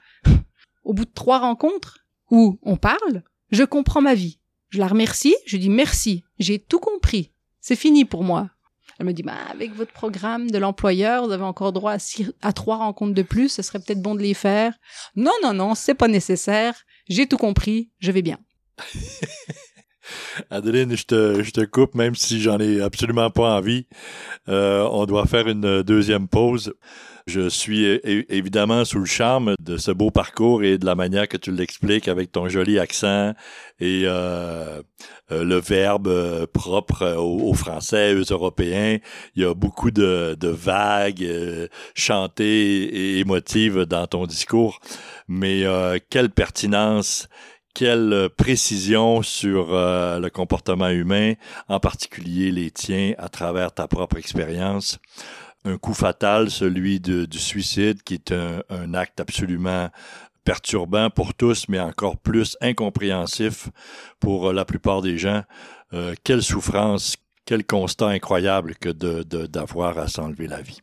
[0.91, 3.23] Au bout de trois rencontres où on parle,
[3.53, 4.41] je comprends ma vie.
[4.71, 7.31] Je la remercie, je dis merci, j'ai tout compris.
[7.61, 8.51] C'est fini pour moi.
[8.99, 11.95] Elle me dit, bah, avec votre programme de l'employeur, vous avez encore droit
[12.43, 14.75] à, trois rencontres de plus, ce serait peut-être bon de les faire.
[15.15, 16.75] Non, non, non, c'est pas nécessaire
[17.09, 18.41] j'ai tout compris, je vais bien.
[20.51, 23.87] Adeline, je te, je te coupe, même si j'en ai absolument pas envie.
[24.49, 26.75] Euh, on doit faire une deuxième pause.
[27.33, 27.85] Je suis
[28.29, 32.09] évidemment sous le charme de ce beau parcours et de la manière que tu l'expliques
[32.09, 33.35] avec ton joli accent
[33.79, 34.83] et euh,
[35.31, 38.99] euh le verbe euh, propre aux, Français, aux Européens.
[39.37, 44.81] Il y a beaucoup de, vagues chantées et émotives dans ton discours,
[45.29, 45.63] mais
[46.11, 47.29] quelle pertinence
[47.73, 51.35] quelle précision sur le comportement humain,
[51.69, 54.99] en particulier les tiens, à travers ta propre expérience
[55.65, 59.91] un coup fatal, celui de, du suicide, qui est un, acte absolument
[60.45, 63.69] perturbant pour tous, mais encore plus incompréhensif
[64.19, 65.43] pour euh, la plupart des gens.
[65.93, 70.81] Euh, quelle souffrance, quel constat incroyable que de, d'avoir à s'enlever la vie.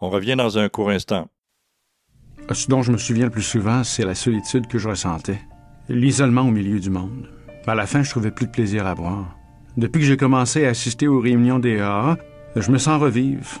[0.00, 1.28] On revient dans un court instant.
[2.52, 5.40] Ce dont je me souviens le plus souvent, c'est la solitude que je ressentais,
[5.88, 7.28] l'isolement au milieu du monde.
[7.66, 9.36] À la fin, je trouvais plus de plaisir à boire.
[9.76, 12.16] Depuis que j'ai commencé à assister aux réunions des AA,
[12.56, 13.60] je me sens revivre,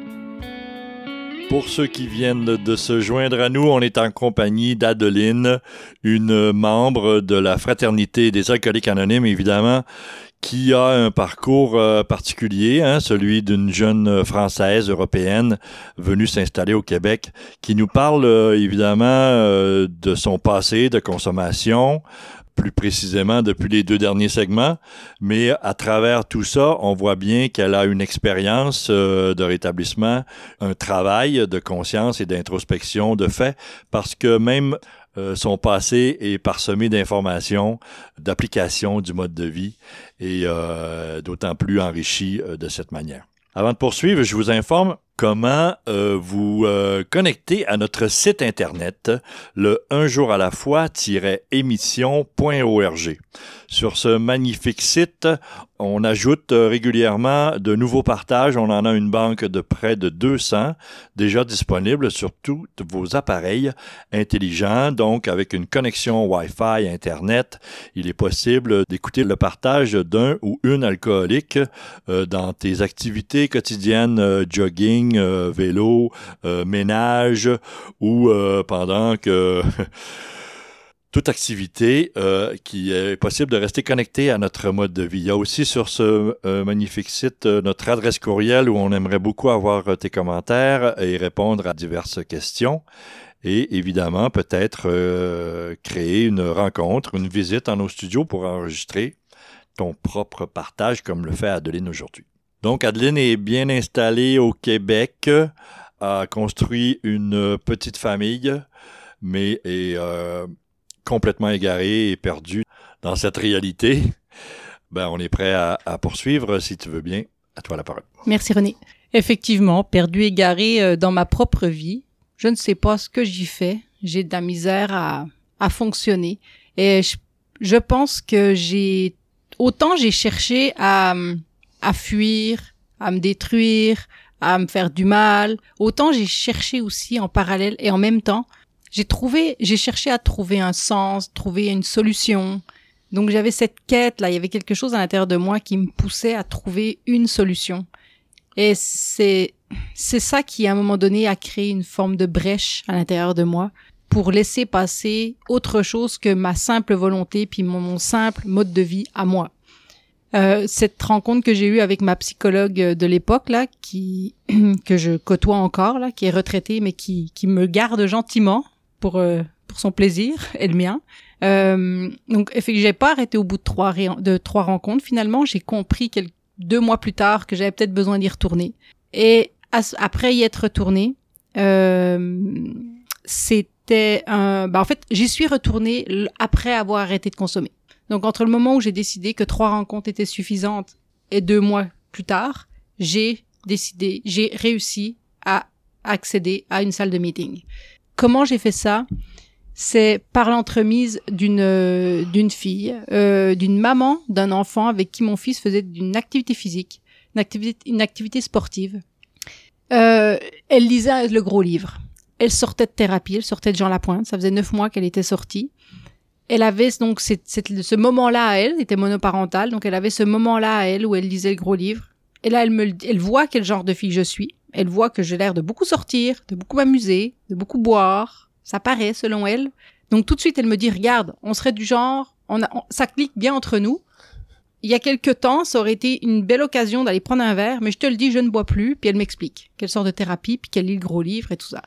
[1.51, 5.59] Pour ceux qui viennent de se joindre à nous, on est en compagnie d'Adeline,
[6.01, 9.83] une membre de la Fraternité des alcooliques anonymes, évidemment,
[10.39, 15.59] qui a un parcours euh, particulier, hein, celui d'une jeune Française européenne
[15.97, 22.01] venue s'installer au Québec, qui nous parle euh, évidemment euh, de son passé de consommation,
[22.61, 24.77] plus précisément depuis les deux derniers segments,
[25.19, 30.23] mais à travers tout ça, on voit bien qu'elle a une expérience euh, de rétablissement,
[30.59, 33.57] un travail de conscience et d'introspection de fait,
[33.89, 34.77] parce que même
[35.17, 37.79] euh, son passé est parsemé d'informations,
[38.19, 39.77] d'applications du mode de vie,
[40.19, 43.25] et euh, d'autant plus enrichi de cette manière.
[43.55, 49.11] Avant de poursuivre, je vous informe comment euh, vous euh, connecter à notre site internet,
[49.55, 53.17] le un jour à la fois-émission.org.
[53.67, 55.27] Sur ce magnifique site,
[55.83, 58.55] on ajoute euh, régulièrement de nouveaux partages.
[58.55, 60.73] On en a une banque de près de 200
[61.15, 63.71] déjà disponibles sur tous vos appareils
[64.11, 64.91] intelligents.
[64.91, 67.59] Donc, avec une connexion Wi-Fi Internet,
[67.95, 71.57] il est possible d'écouter le partage d'un ou une alcoolique
[72.09, 74.45] euh, dans tes activités quotidiennes, euh,
[75.01, 76.11] jogging, vélo,
[76.65, 77.49] ménage
[77.99, 78.29] ou
[78.67, 79.61] pendant que
[81.11, 85.19] toute activité euh, qui est possible de rester connecté à notre mode de vie.
[85.19, 88.91] Il y a aussi sur ce euh, magnifique site euh, notre adresse courriel où on
[88.91, 92.81] aimerait beaucoup avoir tes commentaires et répondre à diverses questions.
[93.43, 94.83] Et évidemment, peut-être
[95.81, 99.15] créer une rencontre, une visite en nos studios pour enregistrer
[99.77, 102.25] ton propre partage comme le fait Adeline aujourd'hui.
[102.61, 105.29] Donc, Adeline est bien installée au Québec,
[105.99, 108.61] a construit une petite famille,
[109.21, 109.97] mais est
[111.03, 112.63] complètement égaré et perdu
[113.01, 114.03] dans cette réalité,
[114.91, 117.23] ben, on est prêt à, poursuivre si tu veux bien.
[117.55, 118.03] À toi la parole.
[118.25, 118.75] Merci René.
[119.13, 122.03] Effectivement, perdu, égaré euh, dans ma propre vie.
[122.37, 123.79] Je ne sais pas ce que j'y fais.
[124.03, 125.25] J'ai de la misère à,
[125.59, 126.39] à fonctionner.
[126.77, 127.17] Et je,
[127.59, 129.15] je pense que j'ai,
[129.59, 131.13] autant j'ai cherché à,
[131.81, 132.59] à fuir,
[132.99, 134.07] à me détruire,
[134.39, 138.45] à me faire du mal, autant j'ai cherché aussi en parallèle et en même temps
[138.91, 142.61] j'ai trouvé, j'ai cherché à trouver un sens, trouver une solution.
[143.11, 145.77] Donc j'avais cette quête là, il y avait quelque chose à l'intérieur de moi qui
[145.77, 147.85] me poussait à trouver une solution.
[148.57, 149.53] Et c'est
[149.93, 153.33] c'est ça qui à un moment donné a créé une forme de brèche à l'intérieur
[153.33, 153.71] de moi
[154.09, 159.05] pour laisser passer autre chose que ma simple volonté puis mon, simple mode de vie
[159.13, 159.51] à moi.
[160.33, 164.33] Euh, cette rencontre que j'ai eue avec ma psychologue de l'époque là, qui
[164.85, 168.63] que je côtoie encore là, qui est retraitée mais qui qui me garde gentiment
[168.99, 171.01] pour euh, pour son plaisir et le mien.
[171.43, 175.03] Euh, donc, j'ai pas arrêté au bout de trois de trois rencontres.
[175.03, 178.73] Finalement, j'ai compris quelques, deux mois plus tard que j'avais peut-être besoin d'y retourner.
[179.13, 179.51] Et
[179.97, 181.15] après y être retourné,
[181.57, 182.41] euh,
[183.25, 184.67] c'était un.
[184.67, 186.05] Bah, en fait, j'y suis retournée
[186.39, 187.71] après avoir arrêté de consommer.
[188.11, 190.97] Donc, entre le moment où j'ai décidé que trois rencontres étaient suffisantes
[191.31, 192.67] et deux mois plus tard,
[192.99, 195.67] j'ai décidé, j'ai réussi à
[196.03, 197.61] accéder à une salle de meeting.
[198.17, 199.07] Comment j'ai fait ça?
[199.73, 205.61] C'est par l'entremise d'une d'une fille, euh, d'une maman d'un enfant avec qui mon fils
[205.61, 207.01] faisait une activité physique,
[207.33, 209.01] une activité, une activité sportive.
[209.93, 211.99] Euh, elle lisait le gros livre.
[212.39, 214.25] Elle sortait de thérapie, elle sortait de Jean Lapointe.
[214.25, 215.71] Ça faisait neuf mois qu'elle était sortie.
[216.53, 220.83] Elle avait donc ce moment-là à elle, était monoparentale, donc elle avait ce moment-là à
[220.83, 222.09] elle où elle lisait le gros livre.
[222.43, 224.53] Et là, elle me, elle voit quel genre de fille je suis.
[224.73, 228.51] Elle voit que j'ai l'air de beaucoup sortir, de beaucoup m'amuser, de beaucoup boire.
[228.65, 229.71] Ça paraît, selon elle.
[230.09, 232.59] Donc tout de suite, elle me dit, regarde, on serait du genre, on,
[232.89, 234.01] ça clique bien entre nous.
[234.83, 237.79] Il y a quelque temps, ça aurait été une belle occasion d'aller prendre un verre,
[237.81, 238.97] mais je te le dis, je ne bois plus.
[238.97, 241.69] Puis elle m'explique quelle sorte de thérapie, puis qu'elle lit le gros livre et tout
[241.69, 241.83] ça.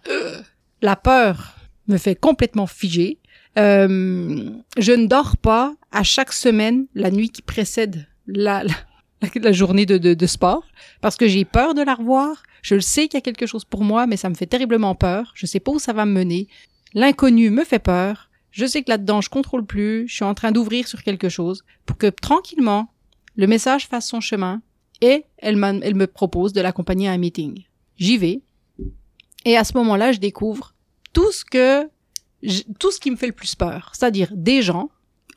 [0.80, 3.18] la peur me fait complètement figer.
[3.58, 8.64] Euh, je ne dors pas à chaque semaine, la nuit qui précède la,
[9.52, 10.64] journée de, sport,
[11.00, 12.42] parce que j'ai peur de la revoir.
[12.62, 14.94] Je le sais qu'il y a quelque chose pour moi, mais ça me fait terriblement
[14.94, 15.32] peur.
[15.34, 16.48] Je sais pas où ça va me mener.
[16.94, 18.30] L'inconnu me fait peur.
[18.50, 20.08] Je sais que là-dedans, je contrôle plus.
[20.08, 22.88] Je suis en train d'ouvrir sur quelque chose pour que tranquillement,
[23.36, 24.62] le message fasse son chemin
[25.00, 27.64] et elle me propose de l'accompagner à un meeting.
[27.96, 28.42] J'y vais.
[29.44, 30.74] Et à ce moment-là, je découvre
[31.12, 31.88] tout ce que,
[32.78, 33.92] tout ce qui me fait le plus peur.
[33.94, 34.90] C'est-à-dire des gens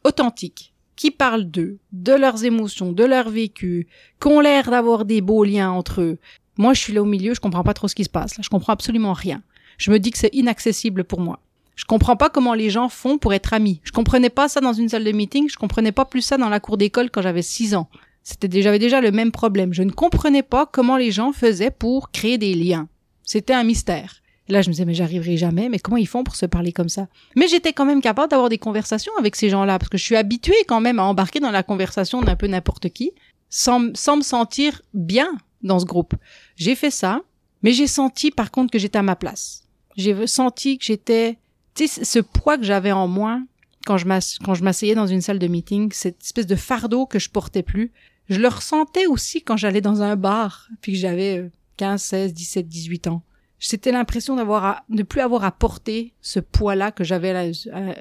[0.04, 3.88] authentiques, qui parlent d'eux, de leurs émotions, de leur vécu,
[4.20, 6.18] qui ont l'air d'avoir des beaux liens entre eux.
[6.58, 8.36] Moi, je suis là au milieu, je comprends pas trop ce qui se passe.
[8.38, 8.42] Là.
[8.44, 9.44] Je comprends absolument rien.
[9.78, 11.40] Je me dis que c'est inaccessible pour moi.
[11.76, 13.80] Je comprends pas comment les gens font pour être amis.
[13.84, 15.48] Je comprenais pas ça dans une salle de meeting.
[15.48, 17.88] Je comprenais pas plus ça dans la cour d'école quand j'avais 6 ans.
[18.24, 19.74] C'était déjà, j'avais déjà le même problème.
[19.74, 22.90] Je ne comprenais pas comment les gens faisaient pour créer des liens.
[23.24, 24.16] C'était un mystère.
[24.50, 26.90] Là, je me disais, mais j'arriverai jamais, mais comment ils font pour se parler comme
[26.90, 27.08] ça?
[27.36, 30.16] Mais j'étais quand même capable d'avoir des conversations avec ces gens-là, parce que je suis
[30.16, 33.12] habituée quand même à embarquer dans la conversation d'un peu n'importe qui,
[33.50, 35.30] sans, sans me sentir bien
[35.64, 36.14] dans ce groupe.
[36.56, 37.22] J'ai fait ça,
[37.62, 39.64] mais j'ai senti par contre que j'étais à ma place.
[39.98, 41.38] J'ai senti que j'étais,
[41.76, 43.42] tu sais, ce poids que j'avais en moi
[43.86, 47.64] quand je m'asseyais dans une salle de meeting, cette espèce de fardeau que je portais
[47.64, 47.94] plus,
[48.30, 52.68] je le ressentais aussi quand j'allais dans un bar, puis que j'avais 15, 16, 17,
[52.68, 53.24] 18 ans.
[53.60, 57.52] C'était l'impression d'avoir à, ne plus avoir à porter ce poids-là que j'avais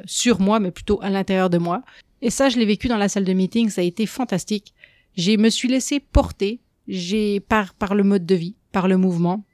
[0.05, 1.83] sur moi, mais plutôt à l'intérieur de moi.
[2.23, 4.75] Et ça, je l'ai vécu dans la salle de meeting, ça a été fantastique.
[5.17, 9.45] J'ai me suis laissé porter, j'ai par par le mode de vie, par le mouvement.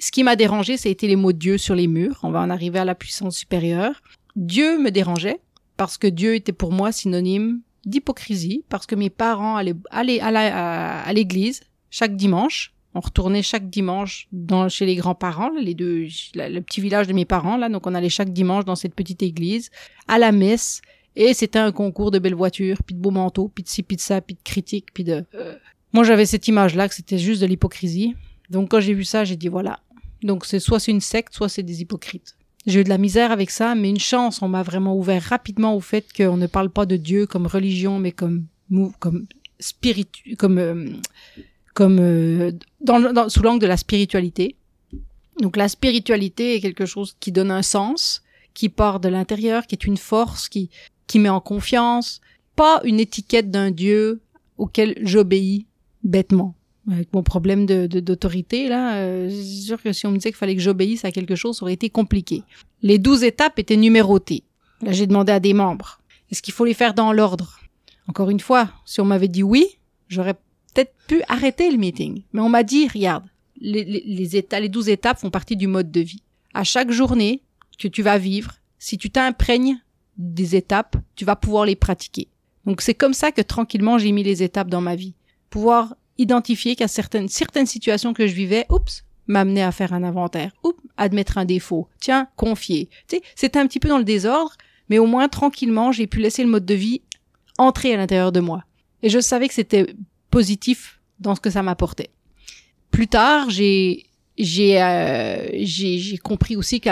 [0.00, 2.18] Ce qui m'a dérangé, ça a été les mots de Dieu sur les murs.
[2.22, 4.02] On va en arriver à la puissance supérieure.
[4.36, 5.40] Dieu me dérangeait
[5.76, 11.12] parce que Dieu était pour moi synonyme d'hypocrisie, parce que mes parents allaient, allaient à
[11.12, 12.74] l'église chaque dimanche.
[12.98, 14.26] On retournait chaque dimanche
[14.70, 17.68] chez les grands-parents, les deux, le petit village de mes parents, là.
[17.68, 19.70] Donc, on allait chaque dimanche dans cette petite église,
[20.08, 20.82] à la messe.
[21.14, 23.94] Et c'était un concours de belles voitures, puis de beaux manteaux, puis de ci, puis
[23.94, 25.24] de ça, puis de critiques, puis de...
[25.36, 25.54] Euh,
[25.92, 28.16] moi, j'avais cette image-là que c'était juste de l'hypocrisie.
[28.50, 29.78] Donc, quand j'ai vu ça, j'ai dit, voilà.
[30.24, 32.36] Donc, c'est soit c'est une secte, soit c'est des hypocrites.
[32.66, 35.76] J'ai eu de la misère avec ça, mais une chance, on m'a vraiment ouvert rapidement
[35.76, 38.46] au fait qu'on ne parle pas de Dieu comme religion, mais comme
[38.98, 39.28] comme
[39.60, 40.90] spiritu, comme euh,
[41.78, 44.56] comme euh, dans, sous l'angle de la spiritualité.
[45.40, 49.76] Donc la spiritualité est quelque chose qui donne un sens, qui part de l'intérieur, qui
[49.76, 50.70] est une force, qui
[51.06, 52.20] qui met en confiance,
[52.56, 54.20] pas une étiquette d'un Dieu
[54.58, 55.66] auquel j'obéis
[56.02, 56.56] bêtement
[56.90, 60.38] avec mon problème de d'autorité là, euh, c'est sûr que si on me disait qu'il
[60.38, 62.42] fallait que j'obéisse à quelque chose, ça aurait été compliqué.
[62.82, 64.42] Les douze étapes étaient numérotées.
[64.82, 66.00] Là, j'ai demandé à des membres.
[66.30, 67.60] Est-ce qu'il faut les faire dans l'ordre?
[68.08, 70.34] Encore une fois, si on m'avait dit oui, j'aurais
[70.78, 72.22] peut-être pu arrêter le meeting.
[72.32, 73.24] Mais on m'a dit, regarde,
[73.60, 76.22] les, les, les, étapes, les douze étapes font partie du mode de vie.
[76.54, 77.42] À chaque journée
[77.78, 79.78] que tu vas vivre, si tu t'imprègnes
[80.16, 82.28] des étapes, tu vas pouvoir les pratiquer.
[82.64, 85.14] Donc c'est comme ça que tranquillement j'ai mis les étapes dans ma vie.
[85.50, 90.52] Pouvoir identifier qu'à certaines, certaines situations que je vivais, oups, m'amener à faire un inventaire,
[90.62, 92.88] oups, admettre un défaut, tiens, confier.
[93.08, 94.56] Tu sais, c'était un petit peu dans le désordre,
[94.88, 97.02] mais au moins tranquillement, j'ai pu laisser le mode de vie
[97.58, 98.64] entrer à l'intérieur de moi.
[99.02, 99.86] Et je savais que c'était
[100.30, 102.10] positif dans ce que ça m'apportait.
[102.90, 106.90] Plus tard, j'ai j'ai euh, j'ai compris aussi que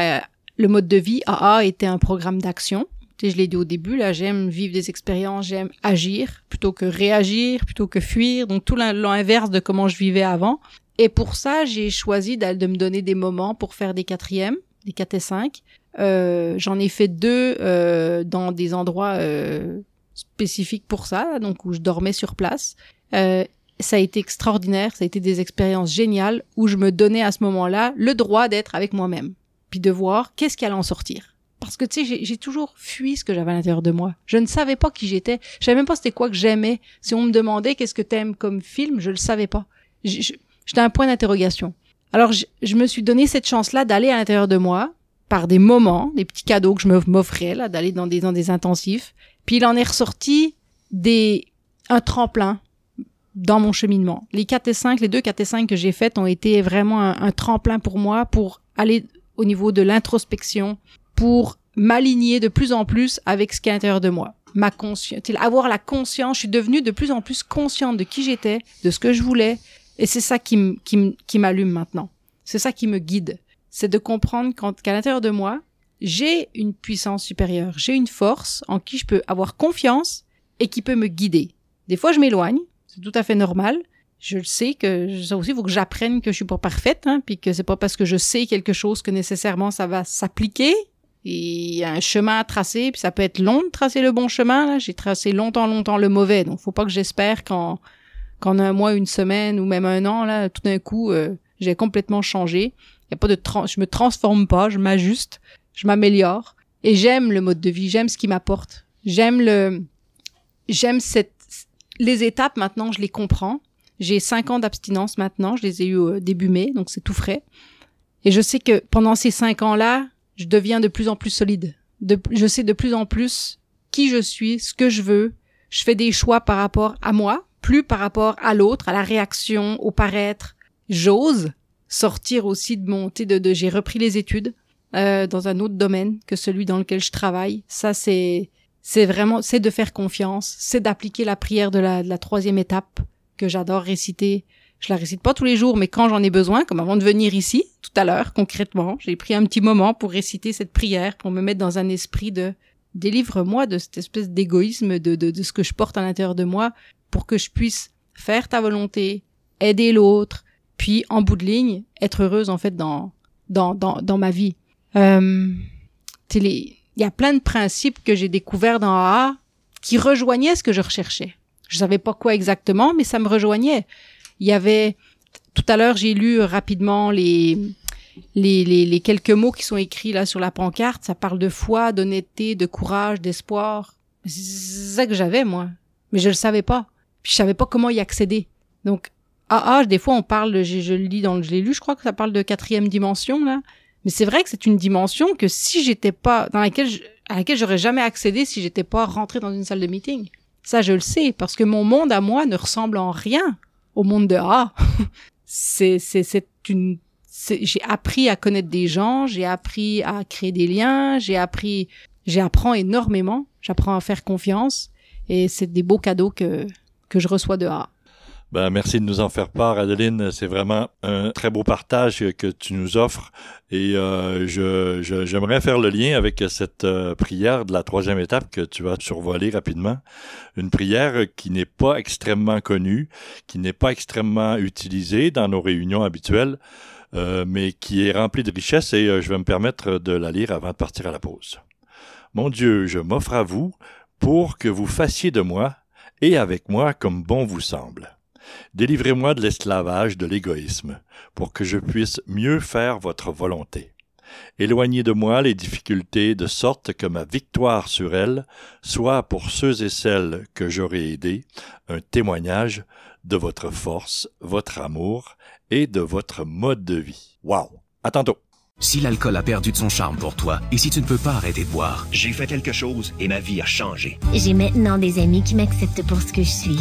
[0.56, 2.86] le mode de vie AA était un programme d'action
[3.22, 7.64] je l'ai dit au début, là, j'aime vivre des expériences, j'aime agir plutôt que réagir,
[7.64, 8.46] plutôt que fuir.
[8.46, 10.60] Donc tout l'inverse de comment je vivais avant.
[10.98, 14.92] Et pour ça, j'ai choisi de me donner des moments pour faire des quatrièmes, des
[14.92, 15.62] 4 et 5.
[15.98, 19.80] Euh, J'en ai fait deux euh, dans des endroits euh,
[20.14, 22.76] spécifiques pour ça, donc où je dormais sur place.
[23.14, 23.44] Euh,
[23.78, 27.32] ça a été extraordinaire, ça a été des expériences géniales où je me donnais à
[27.32, 29.34] ce moment-là le droit d'être avec moi-même,
[29.70, 33.16] puis de voir qu'est-ce qui allait en sortir parce que tu sais j'ai toujours fui
[33.16, 34.14] ce que j'avais à l'intérieur de moi.
[34.26, 35.40] Je ne savais pas qui j'étais.
[35.58, 36.80] Je savais même pas c'était quoi que j'aimais.
[37.00, 39.64] Si on me demandait qu'est-ce que t'aimes comme film, je le savais pas.
[40.04, 41.74] J'étais un point d'interrogation.
[42.12, 44.92] Alors je, me suis donné cette chance-là d'aller à l'intérieur de moi
[45.28, 48.50] par des moments, des petits cadeaux que je m'offrais là, d'aller dans des dans des
[48.50, 49.14] intensifs.
[49.44, 50.54] Puis il en est ressorti
[50.92, 51.46] des
[51.88, 52.60] un tremplin
[53.36, 54.26] dans mon cheminement.
[54.32, 57.02] Les 4 et 5, les deux 4 et 5 que j'ai faites ont été vraiment
[57.02, 59.04] un, tremplin pour moi pour aller
[59.36, 60.78] au niveau de l'introspection,
[61.14, 64.34] pour m'aligner de plus en plus avec ce qui est à l'intérieur de moi.
[64.54, 68.22] Ma conscience, avoir la conscience, je suis devenue de plus en plus consciente de qui
[68.22, 69.58] j'étais, de ce que je voulais,
[69.98, 72.08] et c'est ça qui qui m'allume maintenant.
[72.44, 73.38] C'est ça qui me guide.
[73.68, 75.60] C'est de comprendre qu'à l'intérieur de moi,
[76.00, 80.24] j'ai une puissance supérieure, j'ai une force en qui je peux avoir confiance
[80.58, 81.50] et qui peut me guider.
[81.88, 82.58] Des fois, je m'éloigne,
[82.96, 83.78] c'est tout à fait normal.
[84.18, 87.04] Je le sais que ça aussi, il faut que j'apprenne que je suis pas parfaite,
[87.06, 90.04] hein, puis que c'est pas parce que je sais quelque chose que nécessairement ça va
[90.04, 90.74] s'appliquer
[91.28, 94.12] il y a un chemin à tracer, puis ça peut être long de tracer le
[94.12, 94.78] bon chemin.
[94.78, 97.80] J'ai tracé longtemps, longtemps le mauvais, donc faut pas que j'espère qu'en
[98.38, 101.74] qu'en un mois, une semaine ou même un an, là, tout d'un coup, euh, j'ai
[101.74, 102.74] complètement changé.
[102.76, 103.36] Il y a pas de
[103.66, 105.40] je me transforme pas, je m'ajuste,
[105.74, 109.82] je m'améliore et j'aime le mode de vie, j'aime ce qui m'apporte, j'aime le,
[110.68, 111.32] j'aime cette,
[111.98, 113.60] les étapes maintenant, je les comprends.
[113.98, 117.14] J'ai cinq ans d'abstinence maintenant, je les ai eu au début mai, donc c'est tout
[117.14, 117.42] frais.
[118.24, 121.74] Et je sais que pendant ces cinq ans-là, je deviens de plus en plus solide.
[122.00, 123.58] De, je sais de plus en plus
[123.90, 125.32] qui je suis, ce que je veux,
[125.70, 129.02] je fais des choix par rapport à moi, plus par rapport à l'autre, à la
[129.02, 130.56] réaction, au paraître.
[130.88, 131.52] J'ose
[131.88, 134.54] sortir aussi de mon, de, de j'ai repris les études
[134.94, 137.64] euh, dans un autre domaine que celui dans lequel je travaille.
[137.68, 138.50] Ça, c'est
[138.88, 143.00] c'est vraiment, c'est de faire confiance, c'est d'appliquer la prière de la, troisième étape
[143.36, 144.44] que j'adore réciter.
[144.78, 147.02] Je la récite pas tous les jours, mais quand j'en ai besoin, comme avant de
[147.02, 151.16] venir ici, tout à l'heure, concrètement, j'ai pris un petit moment pour réciter cette prière,
[151.16, 152.54] pour me mettre dans un esprit de
[152.94, 156.70] délivre-moi de cette espèce d'égoïsme de, de, ce que je porte à l'intérieur de moi
[157.10, 159.24] pour que je puisse faire ta volonté,
[159.58, 160.44] aider l'autre,
[160.76, 163.10] puis en bout de ligne, être heureuse en fait dans,
[163.48, 164.54] dans, dans, dans ma vie.
[164.94, 165.52] Euh,
[166.96, 169.36] il y a plein de principes que j'ai découverts dans AA
[169.82, 171.34] qui rejoignaient ce que je recherchais.
[171.68, 173.86] Je savais pas quoi exactement, mais ça me rejoignait.
[174.40, 174.96] Il y avait,
[175.54, 177.58] tout à l'heure, j'ai lu rapidement les,
[178.34, 181.04] les, les, les, quelques mots qui sont écrits là sur la pancarte.
[181.04, 183.94] Ça parle de foi, d'honnêteté, de courage, d'espoir.
[184.24, 184.40] C'est
[184.94, 185.68] ça que j'avais, moi.
[186.12, 186.86] Mais je le savais pas.
[187.22, 188.48] Puis je savais pas comment y accéder.
[188.84, 189.10] Donc,
[189.48, 192.02] AA, des fois, on parle, je, le lis dans je l'ai lu, je crois que
[192.02, 193.60] ça parle de quatrième dimension, là.
[194.06, 197.34] Mais c'est vrai que c'est une dimension que si j'étais pas dans laquelle je, à
[197.34, 200.28] laquelle j'aurais jamais accédé si j'étais pas rentré dans une salle de meeting.
[200.62, 203.58] Ça, je le sais parce que mon monde à moi ne ressemble en rien
[203.96, 204.72] au monde de A.
[205.44, 206.98] c'est c'est c'est une
[207.48, 211.88] j'ai appris à connaître des gens, j'ai appris à créer des liens, j'ai appris
[212.28, 214.92] j'apprends énormément, j'apprends à faire confiance
[215.28, 216.68] et c'est des beaux cadeaux que
[217.08, 217.90] que je reçois de A.
[218.52, 220.30] Ben, merci de nous en faire part, Adeline.
[220.30, 223.32] C'est vraiment un très beau partage que tu nous offres.
[223.72, 228.48] Et euh, je, j'aimerais faire le lien avec cette euh, prière de la troisième étape
[228.52, 229.98] que tu vas survoler rapidement.
[230.56, 233.08] Une prière qui n'est pas extrêmement connue,
[233.48, 236.58] qui n'est pas extrêmement utilisée dans nos réunions habituelles,
[237.14, 240.52] euh, mais qui est remplie de richesse et je vais me permettre de la lire
[240.52, 241.58] avant de partir à la pause.
[242.32, 243.74] Mon Dieu, je m'offre à vous
[244.20, 245.74] pour que vous fassiez de moi
[246.22, 248.15] et avec moi comme bon vous semble
[248.74, 251.00] Délivrez-moi de l'esclavage de l'égoïsme,
[251.34, 253.92] pour que je puisse mieux faire votre volonté.
[254.58, 258.44] Éloignez de moi les difficultés de sorte que ma victoire sur elles
[258.82, 261.44] soit pour ceux et celles que j'aurai aidés
[261.88, 262.84] un témoignage
[263.24, 265.36] de votre force, votre amour
[265.70, 267.38] et de votre mode de vie.
[267.42, 267.70] Wow!
[268.02, 268.38] À tantôt!
[268.78, 271.32] Si l'alcool a perdu de son charme pour toi et si tu ne peux pas
[271.32, 274.18] arrêter de boire, j'ai fait quelque chose et ma vie a changé.
[274.34, 276.78] J'ai maintenant des amis qui m'acceptent pour ce que je suis.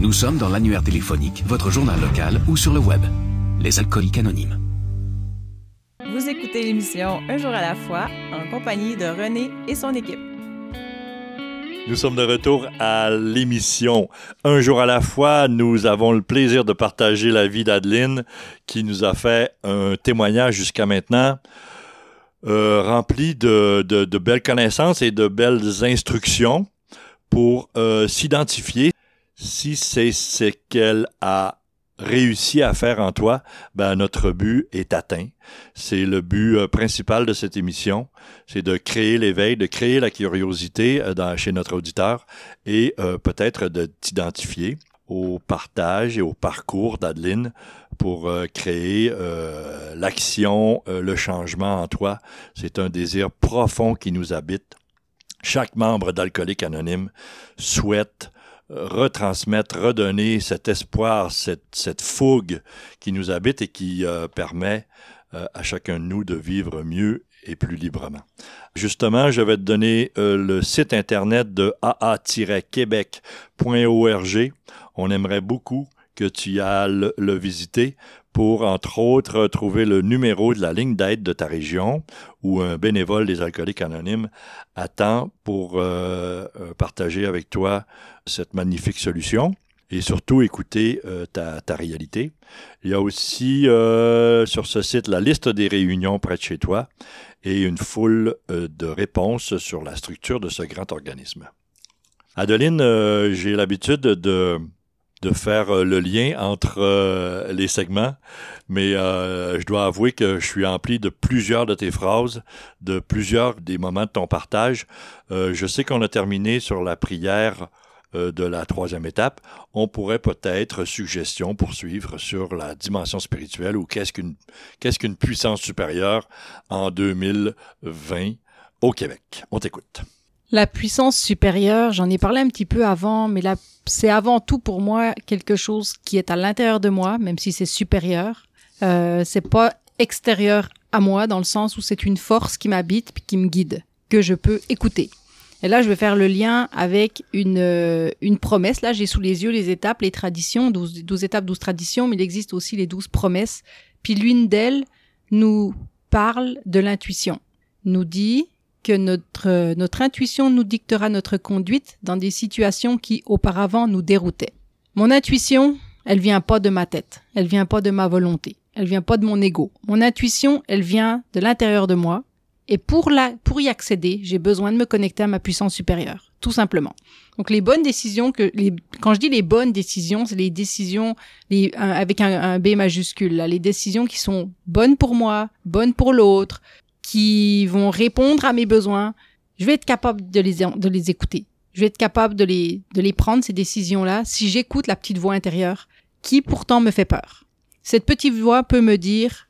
[0.00, 3.00] Nous sommes dans l'annuaire téléphonique, votre journal local ou sur le web.
[3.60, 4.56] Les alcooliques anonymes.
[6.12, 10.20] Vous écoutez l'émission Un jour à la fois en compagnie de René et son équipe.
[11.88, 14.08] Nous sommes de retour à l'émission
[14.44, 15.48] Un jour à la fois.
[15.48, 18.22] Nous avons le plaisir de partager la vie d'Adeline
[18.66, 21.40] qui nous a fait un témoignage jusqu'à maintenant
[22.46, 26.68] euh, rempli de, de, de, belles connaissances et de belles instructions
[27.30, 28.92] pour euh, s'identifier
[29.38, 31.60] si c'est ce qu'elle a
[31.98, 33.42] réussi à faire en toi,
[33.74, 35.28] ben notre but est atteint.
[35.74, 38.08] C'est le but euh, principal de cette émission,
[38.46, 42.26] c'est de créer l'éveil, de créer la curiosité euh, dans, chez notre auditeur
[42.66, 44.78] et euh, peut-être de t'identifier
[45.08, 47.52] au partage et au parcours d'Adeline
[47.96, 49.10] pour créer
[49.96, 52.18] l'action, le changement en toi.
[52.54, 54.76] C'est un désir profond qui nous habite.
[55.42, 57.10] Chaque membre d'Alcoolique Anonyme
[57.56, 58.30] souhaite
[58.70, 62.60] retransmettre, redonner cet espoir, cette, cette fougue
[63.00, 64.86] qui nous habite et qui euh, permet
[65.34, 68.20] euh, à chacun de nous de vivre mieux et plus librement.
[68.74, 74.52] Justement, je vais te donner euh, le site internet de aa-québec.org.
[74.96, 77.96] On aimerait beaucoup que tu ailles le visiter
[78.38, 82.04] pour, entre autres, trouver le numéro de la ligne d'aide de ta région
[82.44, 84.30] où un bénévole des alcooliques anonymes
[84.76, 87.84] attend pour euh, euh, partager avec toi
[88.26, 89.56] cette magnifique solution
[89.90, 92.30] et surtout écouter euh, ta, ta, réalité.
[92.84, 93.64] Il y a aussi
[94.46, 96.88] sur ce site la liste des réunions près de chez toi
[97.42, 101.48] et une foule de réponses sur la structure de ce grand organisme.
[102.36, 102.78] Adeline,
[103.32, 104.60] j'ai l'habitude de
[105.22, 108.14] de faire euh, le lien entre euh, les segments,
[108.68, 112.42] mais euh, je dois avouer que je suis empli de plusieurs de tes phrases,
[112.80, 114.86] de plusieurs des moments de ton partage.
[115.30, 117.68] je sais qu'on a terminé sur la prière
[118.14, 119.40] de la troisième étape.
[119.74, 124.36] On pourrait peut-être, suggestion, poursuivre sur la dimension spirituelle ou qu'est-ce qu'une
[124.80, 126.28] qu'est-ce qu'une puissance supérieure
[126.70, 128.32] en 2020
[128.80, 129.44] au Québec.
[129.50, 130.02] On t'écoute.
[130.50, 133.42] La puissance supérieure, j'en ai parlé un petit peu avant, mais
[133.84, 137.52] c'est avant tout pour moi quelque chose qui est à l'intérieur de moi, même si
[137.52, 138.46] c'est supérieur.
[138.82, 143.12] Euh, c'est pas extérieur à moi dans le sens où c'est une force qui m'habite
[143.12, 145.10] puis qui me guide, que je peux écouter.
[145.62, 148.80] Et là, je vais faire le lien avec une, euh, une promesse.
[148.80, 152.16] Là, j'ai sous les yeux les étapes, les traditions, 12, 12 étapes, 12 traditions, mais
[152.16, 153.62] il existe aussi les 12 promesses.
[154.02, 154.84] Puis l'une d'elles
[155.30, 155.74] nous
[156.08, 157.38] parle de l'intuition,
[157.84, 158.46] nous dit
[158.88, 164.54] que notre, intuition nous dictera notre conduite dans des situations qui auparavant nous déroutaient.
[164.94, 165.76] Mon intuition,
[166.06, 169.18] elle vient pas de ma tête, elle vient pas de ma volonté, elle vient pas
[169.18, 169.70] de mon ego.
[169.86, 172.24] Mon intuition, elle vient de l'intérieur de moi,
[172.66, 176.94] et pour, y accéder, j'ai besoin de me connecter à ma puissance supérieure, tout simplement.
[177.36, 178.50] Donc les bonnes décisions que
[179.00, 181.14] quand je dis les bonnes décisions, c'est les décisions
[181.76, 186.62] avec un, B majuscule, les décisions qui sont bonnes pour moi, bonnes pour l'autre,
[187.08, 189.14] qui vont répondre à mes besoins.
[189.58, 191.46] Je vais être capable de les écouter.
[191.72, 195.32] Je vais être capable de les prendre ces décisions là si j'écoute la petite voix
[195.32, 195.88] intérieure
[196.20, 197.44] qui pourtant me fait peur.
[197.82, 199.48] Cette petite voix peut me dire